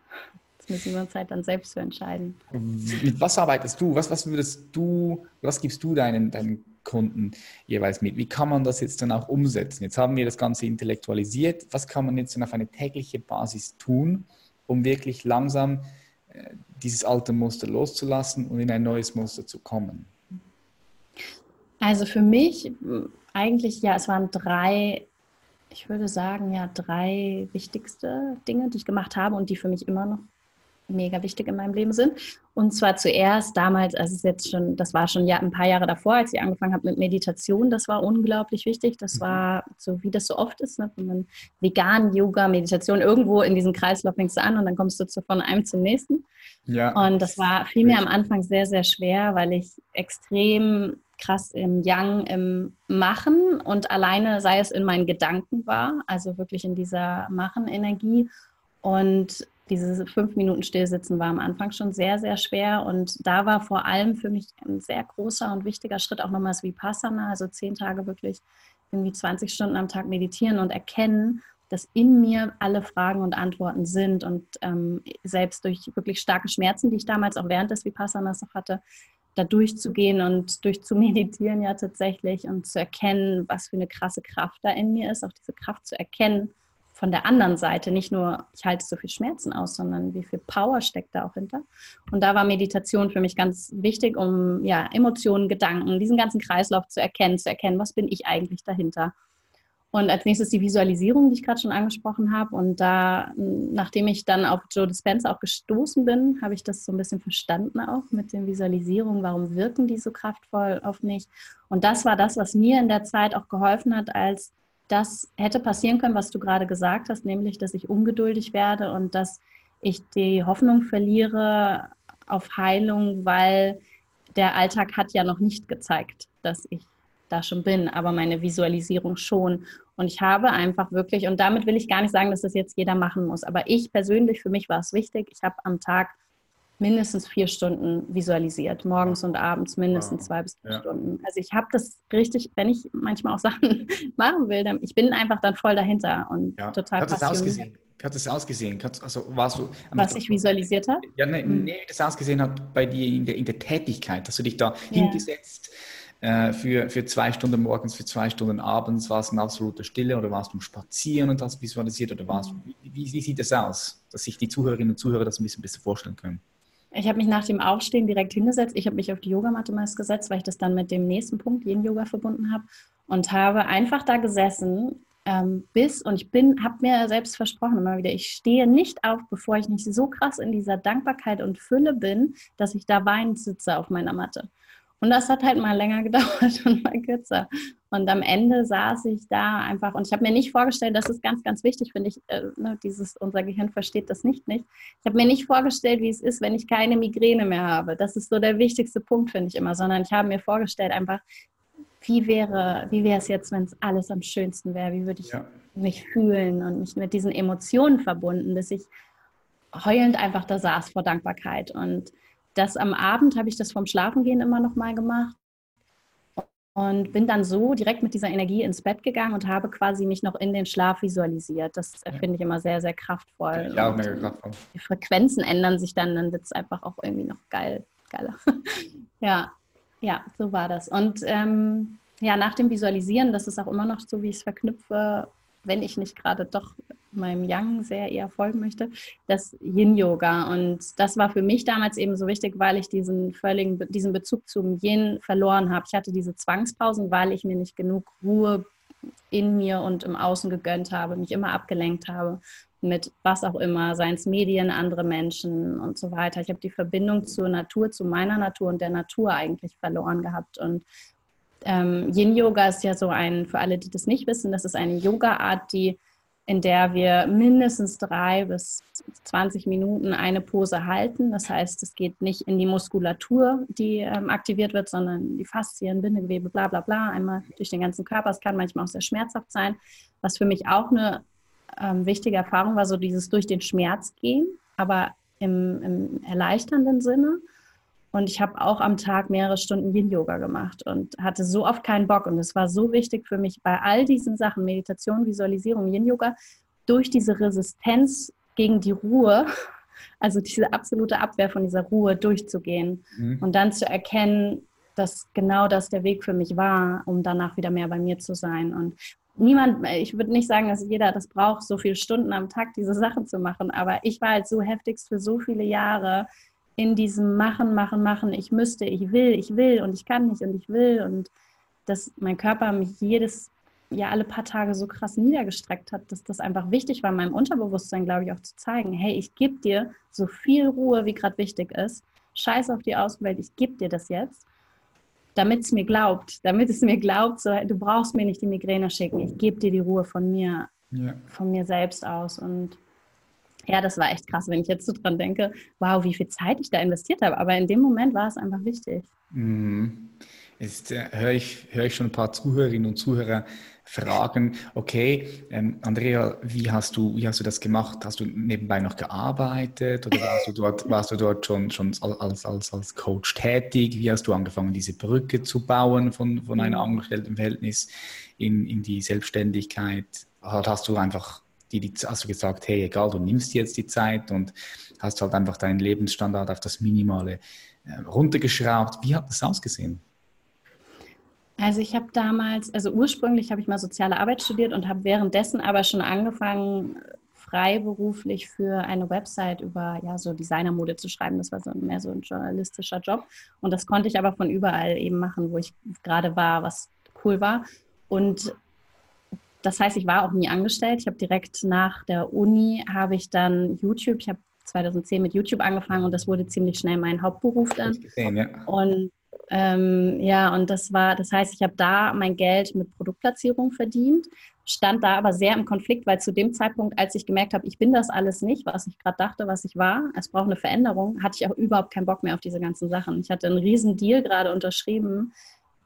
[0.58, 2.37] Das müssen wir uns halt dann selbst für entscheiden.
[2.50, 3.94] Mit was arbeitest du?
[3.94, 7.33] Was, was würdest du, was gibst du deinen, deinen Kunden
[7.66, 8.16] jeweils mit.
[8.16, 9.85] Wie kann man das jetzt dann auch umsetzen?
[9.85, 11.66] Jetzt haben wir das Ganze intellektualisiert.
[11.70, 14.24] Was kann man jetzt dann auf eine tägliche Basis tun,
[14.66, 15.83] um wirklich langsam
[16.31, 20.07] äh, dieses alte Muster loszulassen und in ein neues Muster zu kommen?
[21.79, 22.72] Also für mich
[23.35, 25.07] eigentlich, ja, es waren drei,
[25.68, 29.87] ich würde sagen, ja, drei wichtigste Dinge, die ich gemacht habe und die für mich
[29.87, 30.18] immer noch
[30.88, 32.12] mega wichtig in meinem Leben sind.
[32.55, 35.66] Und zwar zuerst damals, also es ist jetzt schon, das war schon ja, ein paar
[35.66, 38.96] Jahre davor, als ich angefangen habe mit Meditation, das war unglaublich wichtig.
[38.98, 39.20] Das mhm.
[39.20, 40.91] war so, wie das so oft ist, ne?
[40.97, 41.26] wenn man
[41.61, 45.22] vegan, Yoga, Meditation, irgendwo in diesem Kreislauf fängst du an und dann kommst du zu,
[45.22, 46.24] von einem zum nächsten.
[46.64, 46.93] Ja.
[46.93, 51.82] Und das war viel mehr am Anfang sehr, sehr schwer, weil ich extrem krass im
[51.82, 57.28] Yang, im Machen und alleine sei es in meinen Gedanken war, also wirklich in dieser
[57.30, 58.30] Machen-Energie.
[58.81, 62.85] Und diese fünf Minuten Stillsitzen war am Anfang schon sehr, sehr schwer.
[62.87, 66.62] Und da war vor allem für mich ein sehr großer und wichtiger Schritt auch nochmals
[66.62, 68.41] Vipassana, also zehn Tage wirklich
[68.91, 73.85] irgendwie 20 Stunden am Tag meditieren und erkennen, dass in mir alle Fragen und Antworten
[73.85, 74.24] sind.
[74.24, 78.55] Und ähm, selbst durch wirklich starke Schmerzen, die ich damals auch während des Vipassanas noch
[78.55, 78.81] hatte,
[79.35, 84.22] da durchzugehen und durch zu meditieren ja tatsächlich und zu erkennen, was für eine krasse
[84.22, 86.55] Kraft da in mir ist, auch diese Kraft zu erkennen
[86.99, 90.40] von der anderen Seite, nicht nur, ich halte so viel Schmerzen aus, sondern wie viel
[90.40, 91.62] Power steckt da auch hinter.
[92.11, 96.88] Und da war Meditation für mich ganz wichtig, um ja, Emotionen, Gedanken, diesen ganzen Kreislauf
[96.88, 99.14] zu erkennen, zu erkennen, was bin ich eigentlich dahinter.
[99.92, 102.57] Und als nächstes die Visualisierung, die ich gerade schon angesprochen habe.
[102.57, 106.90] Und da, nachdem ich dann auf Joe Dispenza auch gestoßen bin, habe ich das so
[106.90, 109.22] ein bisschen verstanden auch mit den Visualisierungen.
[109.22, 111.26] Warum wirken die so kraftvoll auf mich?
[111.68, 114.53] Und das war das, was mir in der Zeit auch geholfen hat, als
[114.89, 119.14] das hätte passieren können, was du gerade gesagt hast, nämlich, dass ich ungeduldig werde und
[119.14, 119.41] dass
[119.80, 121.91] ich die Hoffnung verliere
[122.26, 123.80] auf Heilung, weil
[124.36, 126.80] der Alltag hat ja noch nicht gezeigt, dass ich
[127.28, 129.66] da schon bin, aber meine Visualisierung schon.
[129.97, 132.76] Und ich habe einfach wirklich, und damit will ich gar nicht sagen, dass das jetzt
[132.76, 136.09] jeder machen muss, aber ich persönlich, für mich war es wichtig, ich habe am Tag
[136.79, 140.81] mindestens vier Stunden visualisiert, morgens und abends mindestens zwei bis vier ja.
[140.81, 141.20] Stunden.
[141.24, 145.12] Also ich habe das richtig, wenn ich manchmal auch Sachen machen will, dann, ich bin
[145.12, 146.70] einfach dann voll dahinter und ja.
[146.70, 147.76] total Hat das ausgesehen?
[148.03, 148.79] Hat das ausgesehen?
[149.03, 151.01] Also warst du, Was ich visualisiert habe?
[151.16, 151.64] Ja, nee, mhm.
[151.64, 154.57] nee, wie das ausgesehen hat bei dir in der, in der Tätigkeit, dass du dich
[154.57, 155.03] da ja.
[155.03, 155.70] hingesetzt
[156.20, 160.16] äh, für, für zwei Stunden morgens, für zwei Stunden abends, war es in absoluter Stille
[160.16, 164.05] oder warst du Spazieren und hast visualisiert oder warst wie, wie, wie sieht das aus,
[164.12, 166.41] dass sich die Zuhörerinnen und Zuhörer das ein bisschen besser vorstellen können?
[166.91, 168.76] Ich habe mich nach dem Aufstehen direkt hingesetzt.
[168.76, 171.39] Ich habe mich auf die Yogamatte meist gesetzt, weil ich das dann mit dem nächsten
[171.39, 172.64] Punkt, Yin-Yoga, verbunden habe.
[173.07, 177.99] Und habe einfach da gesessen, ähm, bis, und ich bin, habe mir selbst versprochen immer
[177.99, 181.93] wieder, ich stehe nicht auf, bevor ich nicht so krass in dieser Dankbarkeit und Fülle
[181.93, 184.49] bin, dass ich da weinend sitze auf meiner Matte.
[185.01, 187.49] Und das hat halt mal länger gedauert und mal kürzer.
[187.90, 191.22] Und am Ende saß ich da einfach und ich habe mir nicht vorgestellt, das ist
[191.22, 194.64] ganz, ganz wichtig, finde ich, äh, ne, dieses, unser Gehirn versteht das nicht nicht.
[195.01, 197.96] Ich habe mir nicht vorgestellt, wie es ist, wenn ich keine Migräne mehr habe.
[197.96, 201.20] Das ist so der wichtigste Punkt, finde ich immer, sondern ich habe mir vorgestellt einfach,
[202.03, 204.92] wie wäre, wie wäre es jetzt, wenn es alles am schönsten wäre?
[204.92, 205.44] Wie würde ich ja.
[205.74, 208.82] mich fühlen und mich mit diesen Emotionen verbunden, dass ich
[209.74, 212.12] heulend einfach da saß vor Dankbarkeit und
[212.59, 215.36] das am Abend habe ich das vom Schlafengehen immer noch mal gemacht
[216.74, 220.22] und bin dann so direkt mit dieser Energie ins Bett gegangen und habe quasi mich
[220.22, 221.76] noch in den Schlaf visualisiert.
[221.76, 222.12] Das ja.
[222.12, 223.72] finde ich immer sehr, sehr kraftvoll.
[223.74, 224.52] Ja, auch mega kraftvoll.
[224.74, 228.36] Die Frequenzen ändern sich dann, dann wird es einfach auch irgendwie noch geil, geiler.
[229.20, 229.52] ja,
[230.00, 230.88] ja, so war das.
[230.88, 234.42] Und ähm, ja, nach dem Visualisieren, das ist auch immer noch so, wie ich es
[234.42, 235.28] verknüpfe,
[235.64, 236.74] wenn ich nicht gerade doch
[237.12, 238.90] meinem Yang sehr eher folgen möchte,
[239.26, 240.52] das Yin-Yoga.
[240.52, 244.48] Und das war für mich damals eben so wichtig, weil ich diesen völligen, diesen Bezug
[244.48, 245.84] zum Yin verloren habe.
[245.88, 248.64] Ich hatte diese Zwangspausen, weil ich mir nicht genug Ruhe
[249.30, 252.40] in mir und im Außen gegönnt habe, mich immer abgelenkt habe
[252.80, 256.40] mit was auch immer, seien es Medien, andere Menschen und so weiter.
[256.40, 260.59] Ich habe die Verbindung zur Natur, zu meiner Natur und der Natur eigentlich verloren gehabt.
[260.59, 260.84] Und
[261.64, 264.96] ähm, Yin-Yoga ist ja so ein, für alle, die das nicht wissen, das ist eine
[264.96, 265.98] Yoga-Art, die
[266.49, 268.82] in der wir mindestens drei bis
[269.24, 271.30] 20 Minuten eine Pose halten.
[271.30, 276.01] Das heißt, es geht nicht in die Muskulatur, die ähm, aktiviert wird, sondern die Faszien,
[276.01, 278.30] Bindegewebe, bla bla bla, einmal durch den ganzen Körper.
[278.30, 279.76] Es kann manchmal auch sehr schmerzhaft sein.
[280.22, 281.22] Was für mich auch eine
[281.78, 284.46] ähm, wichtige Erfahrung war, so dieses durch den Schmerz gehen,
[284.78, 287.40] aber im, im erleichternden Sinne.
[288.18, 292.08] Und ich habe auch am Tag mehrere Stunden Yin-Yoga gemacht und hatte so oft keinen
[292.08, 292.26] Bock.
[292.26, 296.34] Und es war so wichtig für mich bei all diesen Sachen, Meditation, Visualisierung, Yin-Yoga,
[296.84, 299.46] durch diese Resistenz gegen die Ruhe,
[300.18, 303.38] also diese absolute Abwehr von dieser Ruhe durchzugehen mhm.
[303.40, 304.66] und dann zu erkennen,
[304.96, 308.34] dass genau das der Weg für mich war, um danach wieder mehr bei mir zu
[308.34, 308.74] sein.
[308.74, 308.96] Und
[309.36, 312.94] niemand, ich würde nicht sagen, dass jeder das braucht, so viele Stunden am Tag diese
[312.94, 316.26] Sachen zu machen, aber ich war halt so heftigst für so viele Jahre
[316.79, 320.43] in diesem Machen, Machen, Machen, ich müsste, ich will, ich will und ich kann nicht
[320.43, 321.29] und ich will und
[321.87, 323.51] dass mein Körper mich jedes,
[323.91, 328.05] ja alle paar Tage so krass niedergestreckt hat, dass das einfach wichtig war, meinem Unterbewusstsein,
[328.05, 331.72] glaube ich, auch zu zeigen, hey, ich gebe dir so viel Ruhe, wie gerade wichtig
[331.72, 332.05] ist,
[332.35, 334.47] scheiß auf die Außenwelt, ich gebe dir das jetzt,
[335.35, 338.89] damit es mir glaubt, damit es mir glaubt, so, du brauchst mir nicht die Migräne
[338.89, 341.14] schicken, ich gebe dir die Ruhe von mir, ja.
[341.26, 342.79] von mir selbst aus und
[343.68, 346.58] ja, das war echt krass, wenn ich jetzt so dran denke, wow, wie viel Zeit
[346.60, 347.38] ich da investiert habe.
[347.38, 349.04] Aber in dem Moment war es einfach wichtig.
[349.30, 350.08] Mhm.
[350.58, 353.44] Jetzt äh, höre ich, höre ich schon ein paar Zuhörerinnen und Zuhörer
[353.84, 358.04] fragen, okay, ähm, Andrea, wie hast, du, wie hast du das gemacht?
[358.04, 362.44] Hast du nebenbei noch gearbeitet oder warst du dort, warst du dort schon, schon als,
[362.44, 363.98] als, als Coach tätig?
[363.98, 366.80] Wie hast du angefangen, diese Brücke zu bauen von, von einem mhm.
[366.80, 367.88] Angestelltenverhältnis
[368.36, 370.06] in, in die Selbstständigkeit?
[370.42, 371.42] Hast du einfach
[371.72, 374.52] die, die, hast du gesagt, hey, egal, du nimmst jetzt die Zeit und
[374.98, 377.40] hast halt einfach deinen Lebensstandard auf das Minimale
[377.84, 379.04] äh, runtergeschraubt.
[379.04, 380.00] Wie hat das ausgesehen?
[381.60, 385.60] Also ich habe damals, also ursprünglich habe ich mal soziale Arbeit studiert und habe währenddessen
[385.60, 386.96] aber schon angefangen,
[387.48, 391.38] freiberuflich für eine Website über ja so Designermode zu schreiben.
[391.38, 393.24] Das war so mehr so ein journalistischer Job
[393.60, 396.90] und das konnte ich aber von überall eben machen, wo ich gerade war, was
[397.24, 397.64] cool war.
[398.08, 398.54] Und
[399.62, 401.00] das heißt, ich war auch nie angestellt.
[401.00, 404.18] Ich habe direkt nach der Uni habe ich dann YouTube.
[404.20, 407.98] Ich habe 2010 mit YouTube angefangen und das wurde ziemlich schnell mein Hauptberuf dann.
[408.00, 408.46] Gesehen, ja.
[408.66, 409.11] Und
[409.50, 414.26] ähm, ja, und das war, das heißt, ich habe da mein Geld mit Produktplatzierung verdient,
[414.66, 417.78] stand da aber sehr im Konflikt, weil zu dem Zeitpunkt, als ich gemerkt habe, ich
[417.78, 421.22] bin das alles nicht, was ich gerade dachte, was ich war, es braucht eine Veränderung,
[421.22, 423.20] hatte ich auch überhaupt keinen Bock mehr auf diese ganzen Sachen.
[423.20, 425.32] Ich hatte einen riesen Deal gerade unterschrieben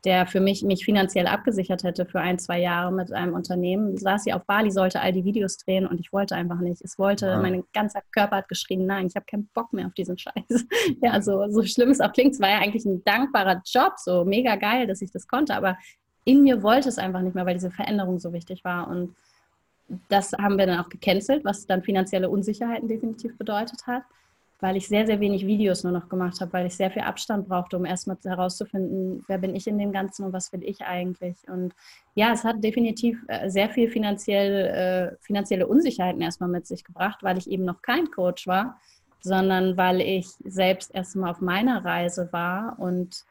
[0.05, 4.25] der für mich mich finanziell abgesichert hätte für ein, zwei Jahre mit einem Unternehmen, saß
[4.25, 6.83] sie auf Bali, sollte all die Videos drehen und ich wollte einfach nicht.
[6.83, 7.39] Es wollte, ja.
[7.41, 10.35] mein ganzer Körper hat geschrien, nein, ich habe keinen Bock mehr auf diesen Scheiß.
[11.03, 14.25] ja, so, so schlimm es auch klingt, es war ja eigentlich ein dankbarer Job, so
[14.25, 15.79] mega geil, dass ich das konnte, aber
[16.25, 19.15] in mir wollte es einfach nicht mehr, weil diese Veränderung so wichtig war und
[20.09, 24.03] das haben wir dann auch gecancelt, was dann finanzielle Unsicherheiten definitiv bedeutet hat
[24.63, 27.49] weil ich sehr, sehr wenig Videos nur noch gemacht habe, weil ich sehr viel Abstand
[27.49, 31.37] brauchte, um erstmal herauszufinden, wer bin ich in dem Ganzen und was will ich eigentlich.
[31.49, 31.75] Und
[32.15, 37.25] ja, es hat definitiv äh, sehr viel finanziell, äh, finanzielle Unsicherheiten erstmal mit sich gebracht,
[37.25, 38.79] weil ich eben noch kein Coach war,
[39.21, 43.25] sondern weil ich selbst erstmal auf meiner Reise war und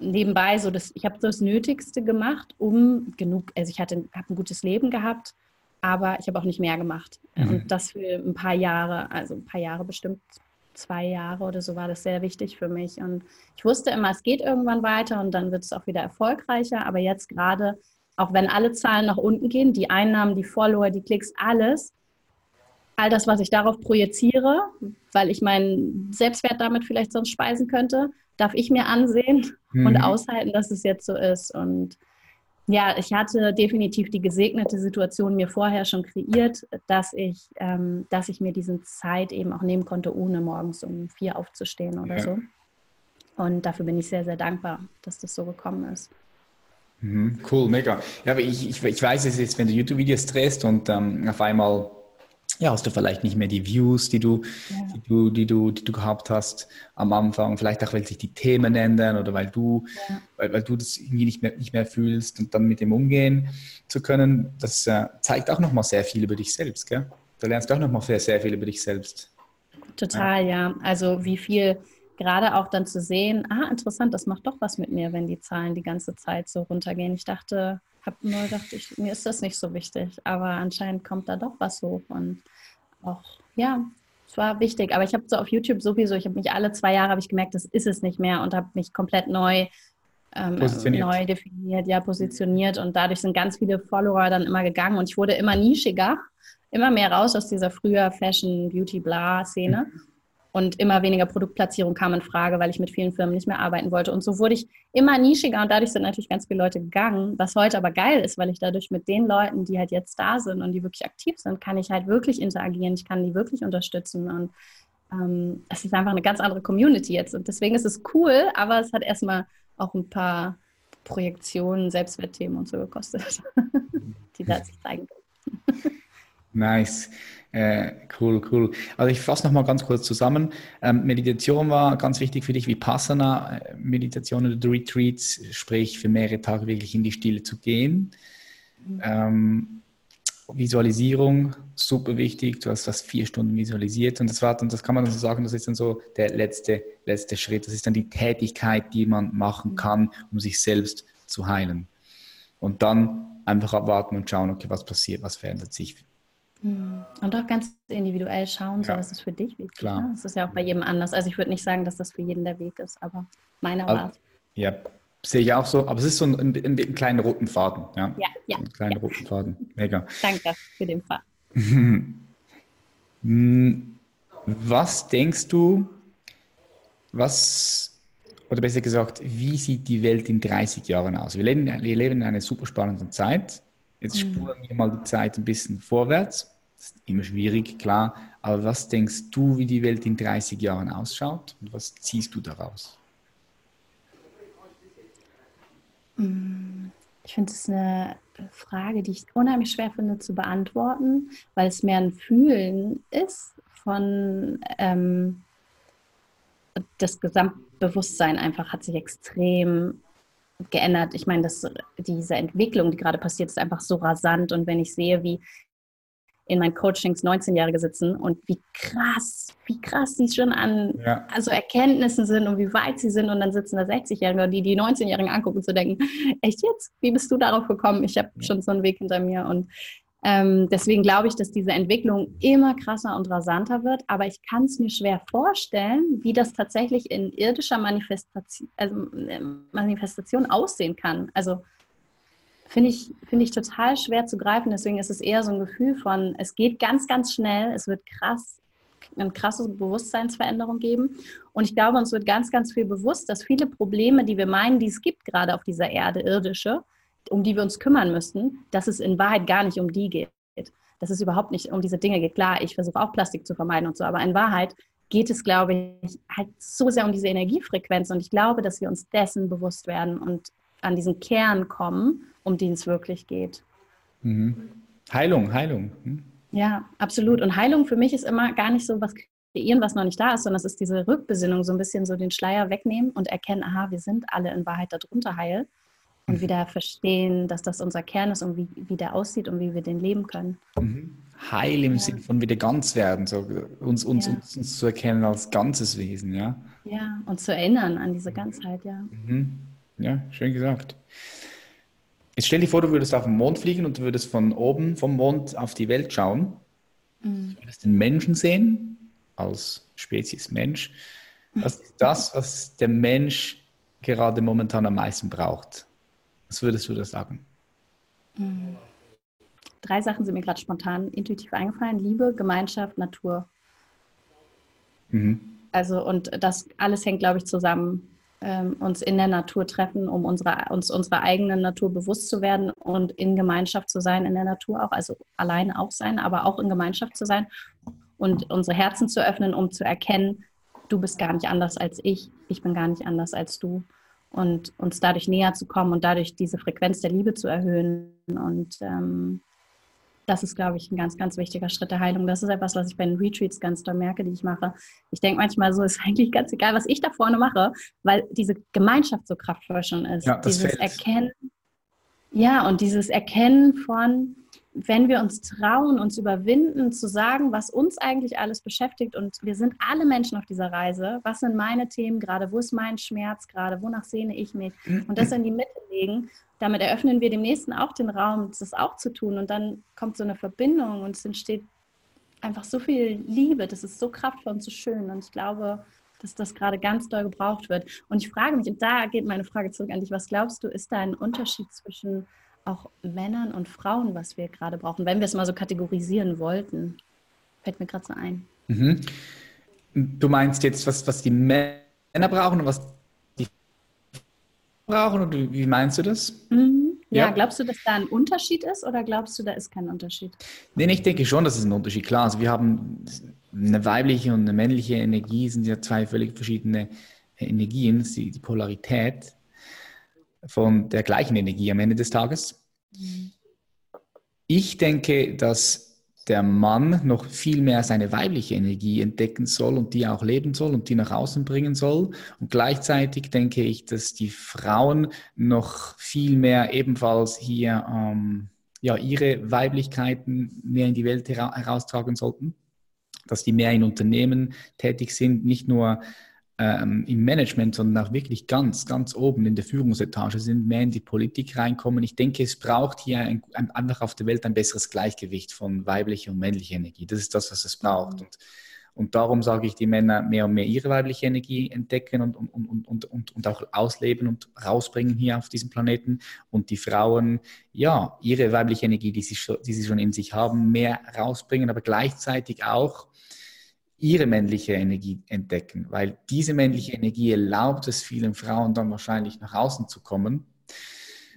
[0.00, 4.36] nebenbei so das, ich habe das Nötigste gemacht, um genug, also ich hatte habe ein
[4.36, 5.34] gutes Leben gehabt,
[5.82, 7.20] aber ich habe auch nicht mehr gemacht.
[7.34, 7.48] Mhm.
[7.48, 10.20] Und das für ein paar Jahre, also ein paar Jahre bestimmt,
[10.74, 12.98] zwei Jahre oder so war das sehr wichtig für mich.
[12.98, 13.24] Und
[13.56, 16.86] ich wusste immer, es geht irgendwann weiter und dann wird es auch wieder erfolgreicher.
[16.86, 17.78] Aber jetzt gerade,
[18.16, 21.92] auch wenn alle Zahlen nach unten gehen, die Einnahmen, die Follower, die Klicks, alles,
[22.96, 24.62] all das, was ich darauf projiziere,
[25.12, 29.86] weil ich meinen Selbstwert damit vielleicht sonst speisen könnte, darf ich mir ansehen mhm.
[29.86, 31.54] und aushalten, dass es jetzt so ist.
[31.54, 31.98] Und
[32.66, 38.28] ja, ich hatte definitiv die gesegnete Situation mir vorher schon kreiert, dass ich, ähm, dass
[38.28, 42.22] ich mir diese Zeit eben auch nehmen konnte, ohne morgens um vier aufzustehen oder ja.
[42.22, 42.38] so.
[43.36, 46.10] Und dafür bin ich sehr, sehr dankbar, dass das so gekommen ist.
[47.00, 48.00] Mhm, cool, mega.
[48.24, 51.40] Ja, aber ich, ich, ich weiß es jetzt, wenn du YouTube-Videos drehst und ähm, auf
[51.40, 51.90] einmal
[52.62, 54.76] ja, hast du vielleicht nicht mehr die Views, die du, ja.
[54.94, 57.58] die du, die du, die du gehabt hast am Anfang.
[57.58, 60.22] Vielleicht auch, weil sich die Themen ändern oder weil du, ja.
[60.36, 63.48] weil, weil du das irgendwie nicht mehr, nicht mehr fühlst und dann mit dem umgehen
[63.88, 64.54] zu können.
[64.60, 67.10] Das äh, zeigt auch nochmal sehr viel über dich selbst, gell?
[67.40, 69.34] Da lernst du auch nochmal sehr, sehr viel über dich selbst.
[69.96, 70.68] Total, ja.
[70.68, 70.74] ja.
[70.84, 71.78] Also wie viel
[72.16, 75.40] gerade auch dann zu sehen, ah, interessant, das macht doch was mit mir, wenn die
[75.40, 77.14] Zahlen die ganze Zeit so runtergehen.
[77.14, 81.28] Ich dachte, habe nur gedacht, ich, mir ist das nicht so wichtig, aber anscheinend kommt
[81.28, 82.42] da doch was hoch und
[83.02, 83.22] auch,
[83.54, 83.84] ja,
[84.28, 84.94] es war wichtig.
[84.94, 87.28] Aber ich habe so auf YouTube sowieso, ich habe mich alle zwei Jahre, habe ich
[87.28, 89.66] gemerkt, das ist es nicht mehr und habe mich komplett neu,
[90.34, 95.08] ähm, neu definiert, ja, positioniert und dadurch sind ganz viele Follower dann immer gegangen und
[95.08, 96.18] ich wurde immer nischiger,
[96.70, 99.86] immer mehr raus aus dieser früher Fashion, Beauty, bla Szene.
[99.92, 100.11] Mhm
[100.52, 103.90] und immer weniger Produktplatzierung kam in Frage, weil ich mit vielen Firmen nicht mehr arbeiten
[103.90, 104.12] wollte.
[104.12, 107.54] Und so wurde ich immer nischiger und dadurch sind natürlich ganz viele Leute gegangen, was
[107.56, 110.60] heute aber geil ist, weil ich dadurch mit den Leuten, die halt jetzt da sind
[110.60, 114.30] und die wirklich aktiv sind, kann ich halt wirklich interagieren, ich kann die wirklich unterstützen
[114.30, 114.50] und
[115.10, 118.78] ähm, es ist einfach eine ganz andere Community jetzt und deswegen ist es cool, aber
[118.80, 119.46] es hat erstmal
[119.78, 120.58] auch ein paar
[121.04, 123.42] Projektionen, Selbstwertthemen und so gekostet,
[124.36, 125.08] die da sich zeigen.
[126.52, 127.10] Nice.
[127.52, 128.70] Äh, cool, cool.
[128.96, 130.54] Also ich fasse nochmal ganz kurz zusammen.
[130.80, 136.08] Ähm, Meditation war ganz wichtig für dich, wie Passana, äh, Meditation oder Retreats, sprich für
[136.08, 138.12] mehrere Tage wirklich in die Stille zu gehen.
[139.02, 139.82] Ähm,
[140.48, 142.60] Visualisierung, super wichtig.
[142.60, 145.18] Du hast das vier Stunden visualisiert und das war und das kann man dann so
[145.18, 147.66] sagen, das ist dann so der letzte, letzte Schritt.
[147.66, 151.86] Das ist dann die Tätigkeit, die man machen kann, um sich selbst zu heilen.
[152.58, 155.96] Und dann einfach abwarten und schauen, okay, was passiert, was verändert sich.
[156.62, 158.98] Und auch ganz individuell schauen, so ja.
[158.98, 159.78] was ist für dich wichtig.
[159.78, 160.00] Klar.
[160.00, 160.10] Ne?
[160.14, 161.12] Das ist ja auch bei jedem anders.
[161.12, 163.26] Also ich würde nicht sagen, dass das für jeden der Weg ist, aber
[163.60, 164.12] meiner also, war
[164.54, 164.74] Ja,
[165.24, 165.88] sehe ich auch so.
[165.88, 167.84] Aber es ist so ein, ein, ein, ein kleiner roten Faden.
[167.96, 168.28] Ja, ja.
[168.46, 169.00] ja ein kleiner ja.
[169.00, 169.56] roten Faden.
[169.74, 170.06] Mega.
[170.22, 171.24] Danke für den Faden.
[171.52, 172.18] Hm.
[174.46, 175.88] was denkst du,
[177.12, 177.92] was
[178.50, 181.36] oder besser gesagt, wie sieht die Welt in 30 Jahren aus?
[181.36, 183.62] Wir leben, wir leben in einer super spannenden Zeit.
[183.98, 184.34] Jetzt mhm.
[184.34, 186.51] spuren wir mal die Zeit ein bisschen vorwärts.
[186.82, 188.16] Ist immer schwierig, klar.
[188.40, 192.40] Aber was denkst du, wie die Welt in 30 Jahren ausschaut und was ziehst du
[192.40, 192.98] daraus?
[196.16, 196.86] Mm,
[197.22, 198.16] ich finde es eine
[198.50, 203.54] Frage, die ich unheimlich schwer finde zu beantworten, weil es mehr ein Fühlen ist
[203.84, 205.44] von ähm,
[206.98, 210.02] das Gesamtbewusstsein einfach hat sich extrem
[210.70, 211.14] geändert.
[211.14, 211.64] Ich meine, dass
[211.96, 214.50] diese Entwicklung, die gerade passiert, ist einfach so rasant.
[214.50, 215.40] Und wenn ich sehe, wie
[216.52, 221.26] in meinen Coachings 19-Jährige sitzen und wie krass, wie krass sie schon an ja.
[221.34, 224.78] also Erkenntnissen sind und wie weit sie sind und dann sitzen da 60-Jährige, die die
[224.78, 225.98] 19-Jährigen angucken und zu denken,
[226.42, 226.92] echt jetzt?
[227.00, 228.04] Wie bist du darauf gekommen?
[228.04, 229.70] Ich habe schon so einen Weg hinter mir und
[230.24, 234.66] ähm, deswegen glaube ich, dass diese Entwicklung immer krasser und rasanter wird, aber ich kann
[234.66, 239.40] es mir schwer vorstellen, wie das tatsächlich in irdischer Manifestation, also, äh,
[239.72, 241.30] Manifestation aussehen kann.
[241.34, 241.62] Also
[242.72, 244.70] finde ich, find ich total schwer zu greifen.
[244.70, 248.00] Deswegen ist es eher so ein Gefühl von, es geht ganz, ganz schnell, es wird
[248.06, 248.58] krass,
[249.14, 251.18] eine krasse Bewusstseinsveränderung geben.
[251.52, 254.78] Und ich glaube, uns wird ganz, ganz viel bewusst, dass viele Probleme, die wir meinen,
[254.78, 256.82] die es gibt, gerade auf dieser Erde, irdische,
[257.28, 260.30] um die wir uns kümmern müssten, dass es in Wahrheit gar nicht um die geht.
[260.98, 262.36] Dass es überhaupt nicht um diese Dinge geht.
[262.36, 264.74] Klar, ich versuche auch Plastik zu vermeiden und so, aber in Wahrheit
[265.10, 268.10] geht es, glaube ich, halt so sehr um diese Energiefrequenz.
[268.10, 270.48] Und ich glaube, dass wir uns dessen bewusst werden und
[270.80, 273.62] an diesen Kern kommen, um den es wirklich geht.
[274.22, 274.70] Mhm.
[275.12, 275.92] Heilung, Heilung.
[276.04, 276.22] Mhm.
[276.52, 277.40] Ja, absolut.
[277.40, 279.14] Und Heilung für mich ist immer gar nicht so was
[279.52, 282.16] kreieren, was noch nicht da ist, sondern es ist diese Rückbesinnung, so ein bisschen so
[282.16, 285.66] den Schleier wegnehmen und erkennen, aha, wir sind alle in Wahrheit darunter heil
[286.26, 289.74] und wieder verstehen, dass das unser Kern ist und wie, wie der aussieht und wie
[289.74, 290.58] wir den leben können.
[290.78, 291.16] Mhm.
[291.50, 291.98] Heil im ja.
[291.98, 293.46] Sinn von wieder ganz werden, so
[293.80, 294.34] uns, uns, ja.
[294.34, 296.56] uns, uns, zu erkennen als ganzes Wesen, ja.
[296.84, 299.04] Ja, und zu erinnern an diese Ganzheit, ja.
[299.10, 299.58] Mhm.
[299.98, 300.96] Ja, schön gesagt.
[302.36, 304.96] Jetzt stell dir vor, du würdest auf den Mond fliegen und du würdest von oben
[304.96, 306.56] vom Mond auf die Welt schauen.
[307.22, 307.54] Mhm.
[307.56, 310.92] Du würdest den Menschen sehen, als Spezies Mensch.
[311.54, 313.62] Was ist das, was der Mensch
[314.00, 315.86] gerade momentan am meisten braucht?
[316.48, 317.44] Was würdest du da sagen?
[318.36, 318.76] Hm.
[319.82, 321.98] Drei Sachen sind mir gerade spontan intuitiv eingefallen.
[321.98, 323.48] Liebe, Gemeinschaft, Natur.
[325.10, 325.40] Mhm.
[325.72, 328.11] Also, und das alles hängt, glaube ich, zusammen.
[328.44, 332.70] Ähm, uns in der Natur treffen, um unsere, uns unserer eigenen Natur bewusst zu werden
[332.70, 336.58] und in Gemeinschaft zu sein, in der Natur auch, also alleine auch sein, aber auch
[336.58, 337.46] in Gemeinschaft zu sein
[338.18, 340.44] und unsere Herzen zu öffnen, um zu erkennen,
[340.88, 343.84] du bist gar nicht anders als ich, ich bin gar nicht anders als du
[344.32, 348.14] und uns dadurch näher zu kommen und dadurch diese Frequenz der Liebe zu erhöhen.
[348.26, 349.40] Und ähm,
[350.26, 352.26] das ist, glaube ich, ein ganz, ganz wichtiger Schritt der Heilung.
[352.26, 354.74] Das ist etwas, was ich bei den Retreats ganz doll merke, die ich mache.
[355.10, 358.54] Ich denke manchmal so, ist eigentlich ganz egal, was ich da vorne mache, weil diese
[358.72, 360.26] Gemeinschaft so kraftvoll schon ist.
[360.26, 360.80] Ja, dieses fällt.
[360.80, 361.32] Erkennen.
[362.32, 364.36] Ja, und dieses Erkennen von,
[364.74, 369.54] wenn wir uns trauen, uns überwinden, zu sagen, was uns eigentlich alles beschäftigt und wir
[369.54, 373.46] sind alle Menschen auf dieser Reise, was sind meine Themen gerade, wo ist mein Schmerz
[373.48, 374.72] gerade, wonach sehne ich mich
[375.08, 378.72] und das in die Mitte legen, damit eröffnen wir dem Nächsten auch den Raum, das
[378.72, 381.64] auch zu tun und dann kommt so eine Verbindung und es entsteht
[382.40, 385.84] einfach so viel Liebe, das ist so kraftvoll und so schön und ich glaube,
[386.22, 388.04] dass das gerade ganz doll gebraucht wird.
[388.08, 390.68] Und ich frage mich, und da geht meine Frage zurück an dich, was glaubst du,
[390.68, 392.28] ist da ein Unterschied zwischen
[392.64, 396.96] auch Männern und Frauen, was wir gerade brauchen, wenn wir es mal so kategorisieren wollten.
[397.62, 398.46] Fällt mir gerade so ein.
[398.68, 399.00] Mhm.
[399.94, 402.80] Du meinst jetzt, was, was die Männer brauchen und was
[403.38, 403.46] die
[404.86, 405.22] brauchen?
[405.22, 406.46] Oder wie meinst du das?
[406.50, 406.82] Mhm.
[407.10, 409.90] Ja, ja, glaubst du, dass da ein Unterschied ist oder glaubst du, da ist kein
[409.90, 410.32] Unterschied?
[410.74, 413.04] Nee, ich denke schon, dass es ein Unterschied klar Also wir haben
[413.54, 416.88] eine weibliche und eine männliche Energie, sind ja zwei völlig verschiedene
[417.36, 419.34] Energien, die, die Polarität
[420.46, 422.64] von der gleichen Energie am Ende des Tages.
[424.46, 425.92] Ich denke, dass
[426.28, 430.72] der Mann noch viel mehr seine weibliche Energie entdecken soll und die auch leben soll
[430.72, 432.10] und die nach außen bringen soll.
[432.38, 439.50] Und gleichzeitig denke ich, dass die Frauen noch viel mehr ebenfalls hier ähm, ja, ihre
[439.50, 442.54] Weiblichkeiten mehr in die Welt heraustragen sollten,
[443.26, 446.02] dass die mehr in Unternehmen tätig sind, nicht nur
[446.62, 450.92] ähm, im Management, sondern auch wirklich ganz, ganz oben in der Führungsetage sind, mehr in
[450.92, 452.04] die Politik reinkommen.
[452.04, 455.86] Ich denke, es braucht hier ein, ein, einfach auf der Welt ein besseres Gleichgewicht von
[455.86, 457.06] weiblicher und männlicher Energie.
[457.06, 458.20] Das ist das, was es braucht.
[458.20, 458.38] Und,
[458.94, 462.48] und darum sage ich, die Männer mehr und mehr ihre weibliche Energie entdecken und, und,
[462.48, 466.20] und, und, und, und auch ausleben und rausbringen hier auf diesem Planeten.
[466.50, 467.40] Und die Frauen,
[467.72, 469.36] ja, ihre weibliche Energie, die sie,
[469.66, 473.08] die sie schon in sich haben, mehr rausbringen, aber gleichzeitig auch
[474.02, 479.54] ihre männliche Energie entdecken, weil diese männliche Energie erlaubt es vielen Frauen dann wahrscheinlich nach
[479.54, 480.44] außen zu kommen,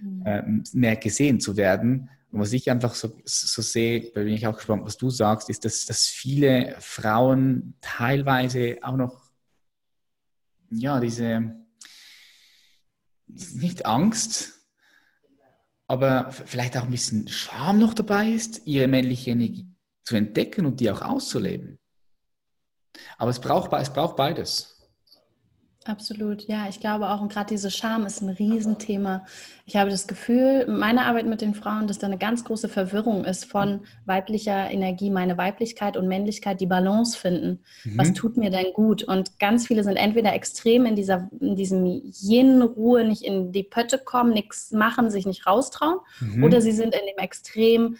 [0.00, 0.26] mhm.
[0.26, 0.42] äh,
[0.72, 2.10] mehr gesehen zu werden.
[2.32, 5.48] Und was ich einfach so, so sehe, da bin ich auch gespannt, was du sagst,
[5.48, 9.30] ist, dass, dass viele Frauen teilweise auch noch,
[10.70, 11.54] ja, diese,
[13.28, 14.54] nicht Angst,
[15.86, 19.68] aber vielleicht auch ein bisschen Scham noch dabei ist, ihre männliche Energie
[20.02, 21.78] zu entdecken und die auch auszuleben.
[23.18, 24.76] Aber es braucht, es braucht beides.
[25.86, 26.66] Absolut, ja.
[26.68, 29.24] Ich glaube auch, und gerade diese Scham ist ein Riesenthema.
[29.66, 33.24] Ich habe das Gefühl, meine Arbeit mit den Frauen, dass da eine ganz große Verwirrung
[33.24, 37.60] ist von weiblicher Energie, meine Weiblichkeit und Männlichkeit, die Balance finden.
[37.84, 37.98] Mhm.
[37.98, 39.04] Was tut mir denn gut?
[39.04, 43.98] Und ganz viele sind entweder extrem in, dieser, in diesem Yin-Ruhe, nicht in die Pötte
[43.98, 46.42] kommen, nichts machen, sich nicht raustrauen, mhm.
[46.42, 47.96] oder sie sind in dem Extrem,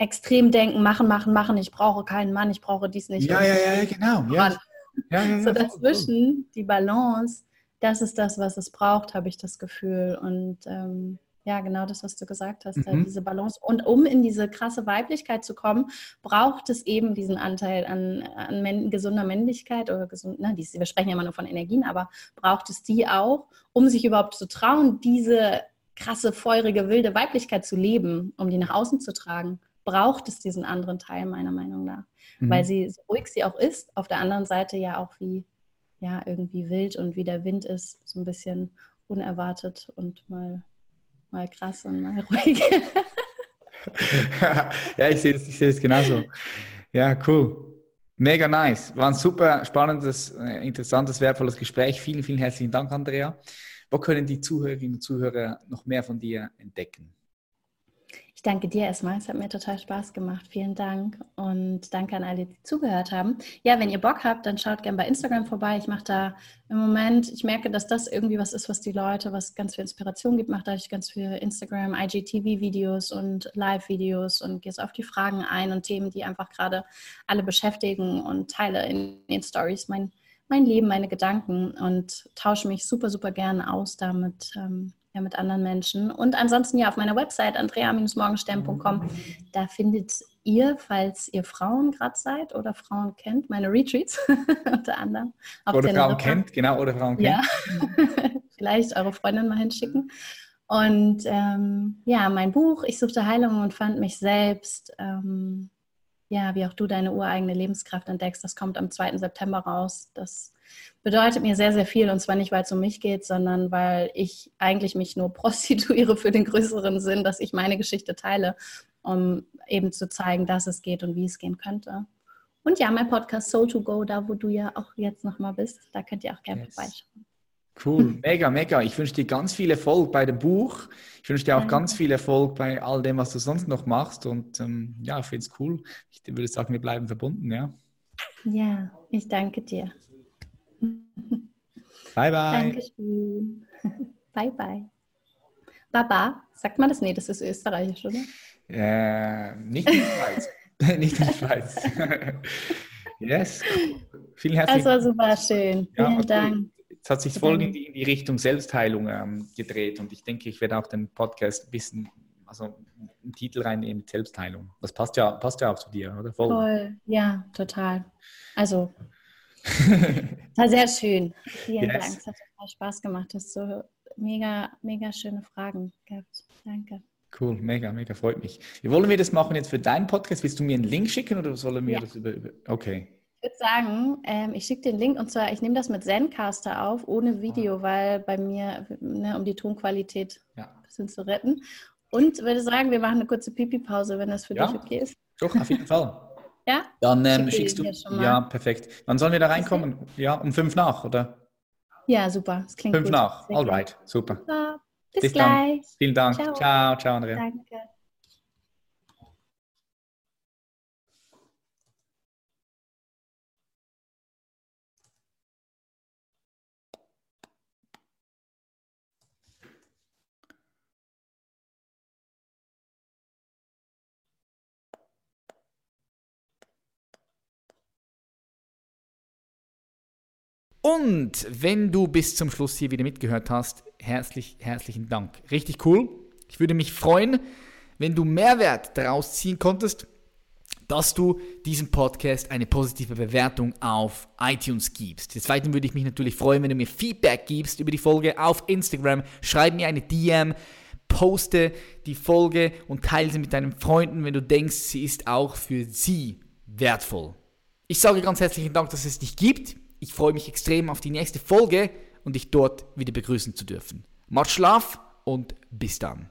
[0.00, 3.28] extrem denken, machen, machen, machen, ich brauche keinen Mann, ich brauche dies nicht.
[3.28, 4.24] Ja, ja, ja, genau.
[4.34, 4.56] Ja.
[5.10, 7.44] Ja, ja, so dazwischen, die Balance,
[7.80, 10.18] das ist das, was es braucht, habe ich das Gefühl.
[10.20, 13.04] Und ähm, ja, genau das, was du gesagt hast, mhm.
[13.04, 13.58] diese Balance.
[13.62, 15.90] Und um in diese krasse Weiblichkeit zu kommen,
[16.22, 20.86] braucht es eben diesen Anteil an, an männ gesunder Männlichkeit oder gesund, na, die, wir
[20.86, 24.48] sprechen ja immer nur von Energien, aber braucht es die auch, um sich überhaupt zu
[24.48, 25.60] trauen, diese
[25.94, 30.64] krasse, feurige, wilde Weiblichkeit zu leben, um die nach außen zu tragen, braucht es diesen
[30.64, 32.04] anderen Teil meiner Meinung nach
[32.40, 32.50] mhm.
[32.50, 35.44] weil sie, so ruhig sie auch ist, auf der anderen Seite ja auch wie,
[36.00, 38.70] ja, irgendwie wild und wie der Wind ist, so ein bisschen
[39.06, 40.62] unerwartet und mal,
[41.30, 42.60] mal krass und mal ruhig.
[44.96, 46.24] ja, ich sehe es ich genauso.
[46.92, 47.66] Ja, cool.
[48.16, 48.94] Mega nice.
[48.96, 52.00] War ein super spannendes, äh, interessantes, wertvolles Gespräch.
[52.00, 53.38] Vielen, vielen herzlichen Dank, Andrea.
[53.90, 57.14] Wo können die Zuhörerinnen und Zuhörer noch mehr von dir entdecken?
[58.40, 59.18] Ich danke dir erstmal.
[59.18, 60.46] Es hat mir total Spaß gemacht.
[60.48, 63.36] Vielen Dank und danke an alle, die zugehört haben.
[63.64, 65.76] Ja, wenn ihr Bock habt, dann schaut gerne bei Instagram vorbei.
[65.76, 66.36] Ich mache da
[66.70, 69.82] im Moment, ich merke, dass das irgendwie was ist, was die Leute, was ganz viel
[69.82, 75.02] Inspiration gibt, mache da ich ganz viel Instagram, IGTV-Videos und Live-Videos und gehe auf die
[75.02, 76.86] Fragen ein und Themen, die einfach gerade
[77.26, 80.12] alle beschäftigen und teile in den Stories mein,
[80.48, 84.52] mein Leben, meine Gedanken und tausche mich super, super gerne aus damit.
[84.56, 86.10] Ähm, ja, mit anderen Menschen.
[86.10, 89.08] Und ansonsten ja auf meiner Website andrea-morgenstern.com,
[89.52, 90.12] da findet
[90.44, 94.18] ihr, falls ihr Frauen gerade seid oder Frauen kennt, meine Retreats
[94.72, 95.32] unter anderem.
[95.72, 97.28] oder Frauen kennt, genau, oder Frauen kennt.
[97.28, 97.42] Ja,
[98.56, 100.10] vielleicht eure Freundin mal hinschicken.
[100.66, 104.92] Und ähm, ja, mein Buch, ich suchte Heilung und fand mich selbst.
[104.98, 105.70] Ähm,
[106.30, 109.18] ja, wie auch du deine ureigene Lebenskraft entdeckst, das kommt am 2.
[109.18, 110.10] September raus.
[110.14, 110.54] Das
[111.02, 112.08] bedeutet mir sehr, sehr viel.
[112.08, 116.16] Und zwar nicht, weil es um mich geht, sondern weil ich eigentlich mich nur prostituiere
[116.16, 118.56] für den größeren Sinn, dass ich meine Geschichte teile,
[119.02, 122.06] um eben zu zeigen, dass es geht und wie es gehen könnte.
[122.62, 125.80] Und ja, mein Podcast Soul to Go, da wo du ja auch jetzt nochmal bist,
[125.92, 126.74] da könnt ihr auch gerne yes.
[126.74, 127.26] vorbeischauen.
[127.84, 128.82] Cool, mega, mega.
[128.82, 130.88] Ich wünsche dir ganz viel Erfolg bei dem Buch.
[131.22, 134.26] Ich wünsche dir auch ganz viel Erfolg bei all dem, was du sonst noch machst.
[134.26, 135.82] Und ähm, ja, ich finde es cool.
[136.10, 137.72] Ich würde sagen, wir bleiben verbunden, ja.
[138.44, 139.92] Ja, ich danke dir.
[142.14, 142.32] Bye, bye.
[142.32, 143.66] Dankeschön.
[144.32, 144.88] Bye, bye.
[145.92, 147.00] Baba, sagt man das?
[147.00, 148.18] Nee, das ist österreichisch, oder?
[148.68, 150.48] Äh, nicht in der Schweiz.
[150.98, 151.76] nicht in der Schweiz.
[153.20, 153.62] yes.
[154.36, 154.84] Vielen herzlichen Dank.
[154.84, 155.88] Das war super schön.
[155.94, 156.70] Vielen ja, Dank.
[157.02, 160.48] Es hat sich voll in die, in die Richtung Selbstheilung ähm, gedreht und ich denke,
[160.48, 162.08] ich werde auch den Podcast ein bisschen,
[162.46, 162.64] also
[163.22, 164.70] einen Titel reinnehmen mit Selbstheilung.
[164.80, 166.32] Das passt ja, passt ja auch zu dir, oder?
[166.32, 166.48] Voll.
[166.48, 166.96] Voll.
[167.06, 168.04] Ja, total.
[168.54, 168.92] Also
[170.56, 171.34] war sehr schön.
[171.46, 171.92] Vielen yes.
[171.92, 172.18] Dank.
[172.18, 173.32] Es hat total Spaß gemacht.
[173.32, 173.82] Du hast so
[174.16, 176.44] mega, mega schöne Fragen gehabt.
[176.64, 177.02] Danke.
[177.38, 178.60] Cool, mega, mega, freut mich.
[178.82, 180.42] Wie wollen wir das machen jetzt für deinen Podcast?
[180.42, 182.00] Willst du mir einen Link schicken oder sollen wir ja.
[182.00, 183.19] das über, über, Okay.
[183.42, 186.86] Ich würde sagen, ähm, ich schicke den Link und zwar, ich nehme das mit Zencaster
[186.86, 187.82] auf, ohne Video, ah.
[187.82, 190.64] weil bei mir, ne, um die Tonqualität ja.
[190.64, 191.62] ein bisschen zu retten.
[192.10, 194.66] Und würde sagen, wir machen eine kurze Pipi-Pause, wenn das für ja.
[194.66, 195.16] dich okay ist.
[195.38, 196.20] Doch, auf jeden Fall.
[196.66, 196.82] Ja?
[197.00, 197.84] Dann ähm, schickst du.
[198.20, 199.02] Ja, perfekt.
[199.06, 199.96] Wann sollen wir da reinkommen?
[200.16, 201.38] Ja, um fünf nach, oder?
[202.06, 202.60] Ja, super.
[202.64, 203.12] Das klingt fünf gut.
[203.12, 203.48] nach.
[203.48, 204.36] Alright, super.
[204.36, 204.80] super.
[205.12, 205.80] Bis, Bis gleich.
[205.80, 205.96] Dann.
[205.98, 206.34] Vielen Dank.
[206.36, 207.36] Ciao, ciao, ciao Andrea.
[207.36, 207.90] Danke.
[230.82, 235.42] Und wenn du bis zum Schluss hier wieder mitgehört hast, herzlich, herzlichen Dank.
[235.50, 236.08] Richtig cool.
[236.48, 237.38] Ich würde mich freuen,
[237.98, 240.06] wenn du Mehrwert daraus ziehen konntest.
[240.90, 245.36] dass du diesem Podcast eine positive Bewertung auf iTunes gibst.
[245.36, 248.36] Des Weiteren würde ich mich natürlich freuen, wenn du mir Feedback gibst über die Folge
[248.36, 249.22] auf Instagram.
[249.40, 250.52] Schreib mir eine DM,
[251.06, 251.72] poste
[252.06, 255.84] die Folge und teile sie mit deinen Freunden, wenn du denkst, sie ist auch für
[255.84, 257.34] sie wertvoll.
[257.86, 259.76] Ich sage ganz herzlichen Dank, dass es dich gibt.
[260.00, 261.90] Ich freue mich extrem auf die nächste Folge
[262.24, 264.04] und dich dort wieder begrüßen zu dürfen.
[264.28, 266.30] Macht Schlaf und bis dann.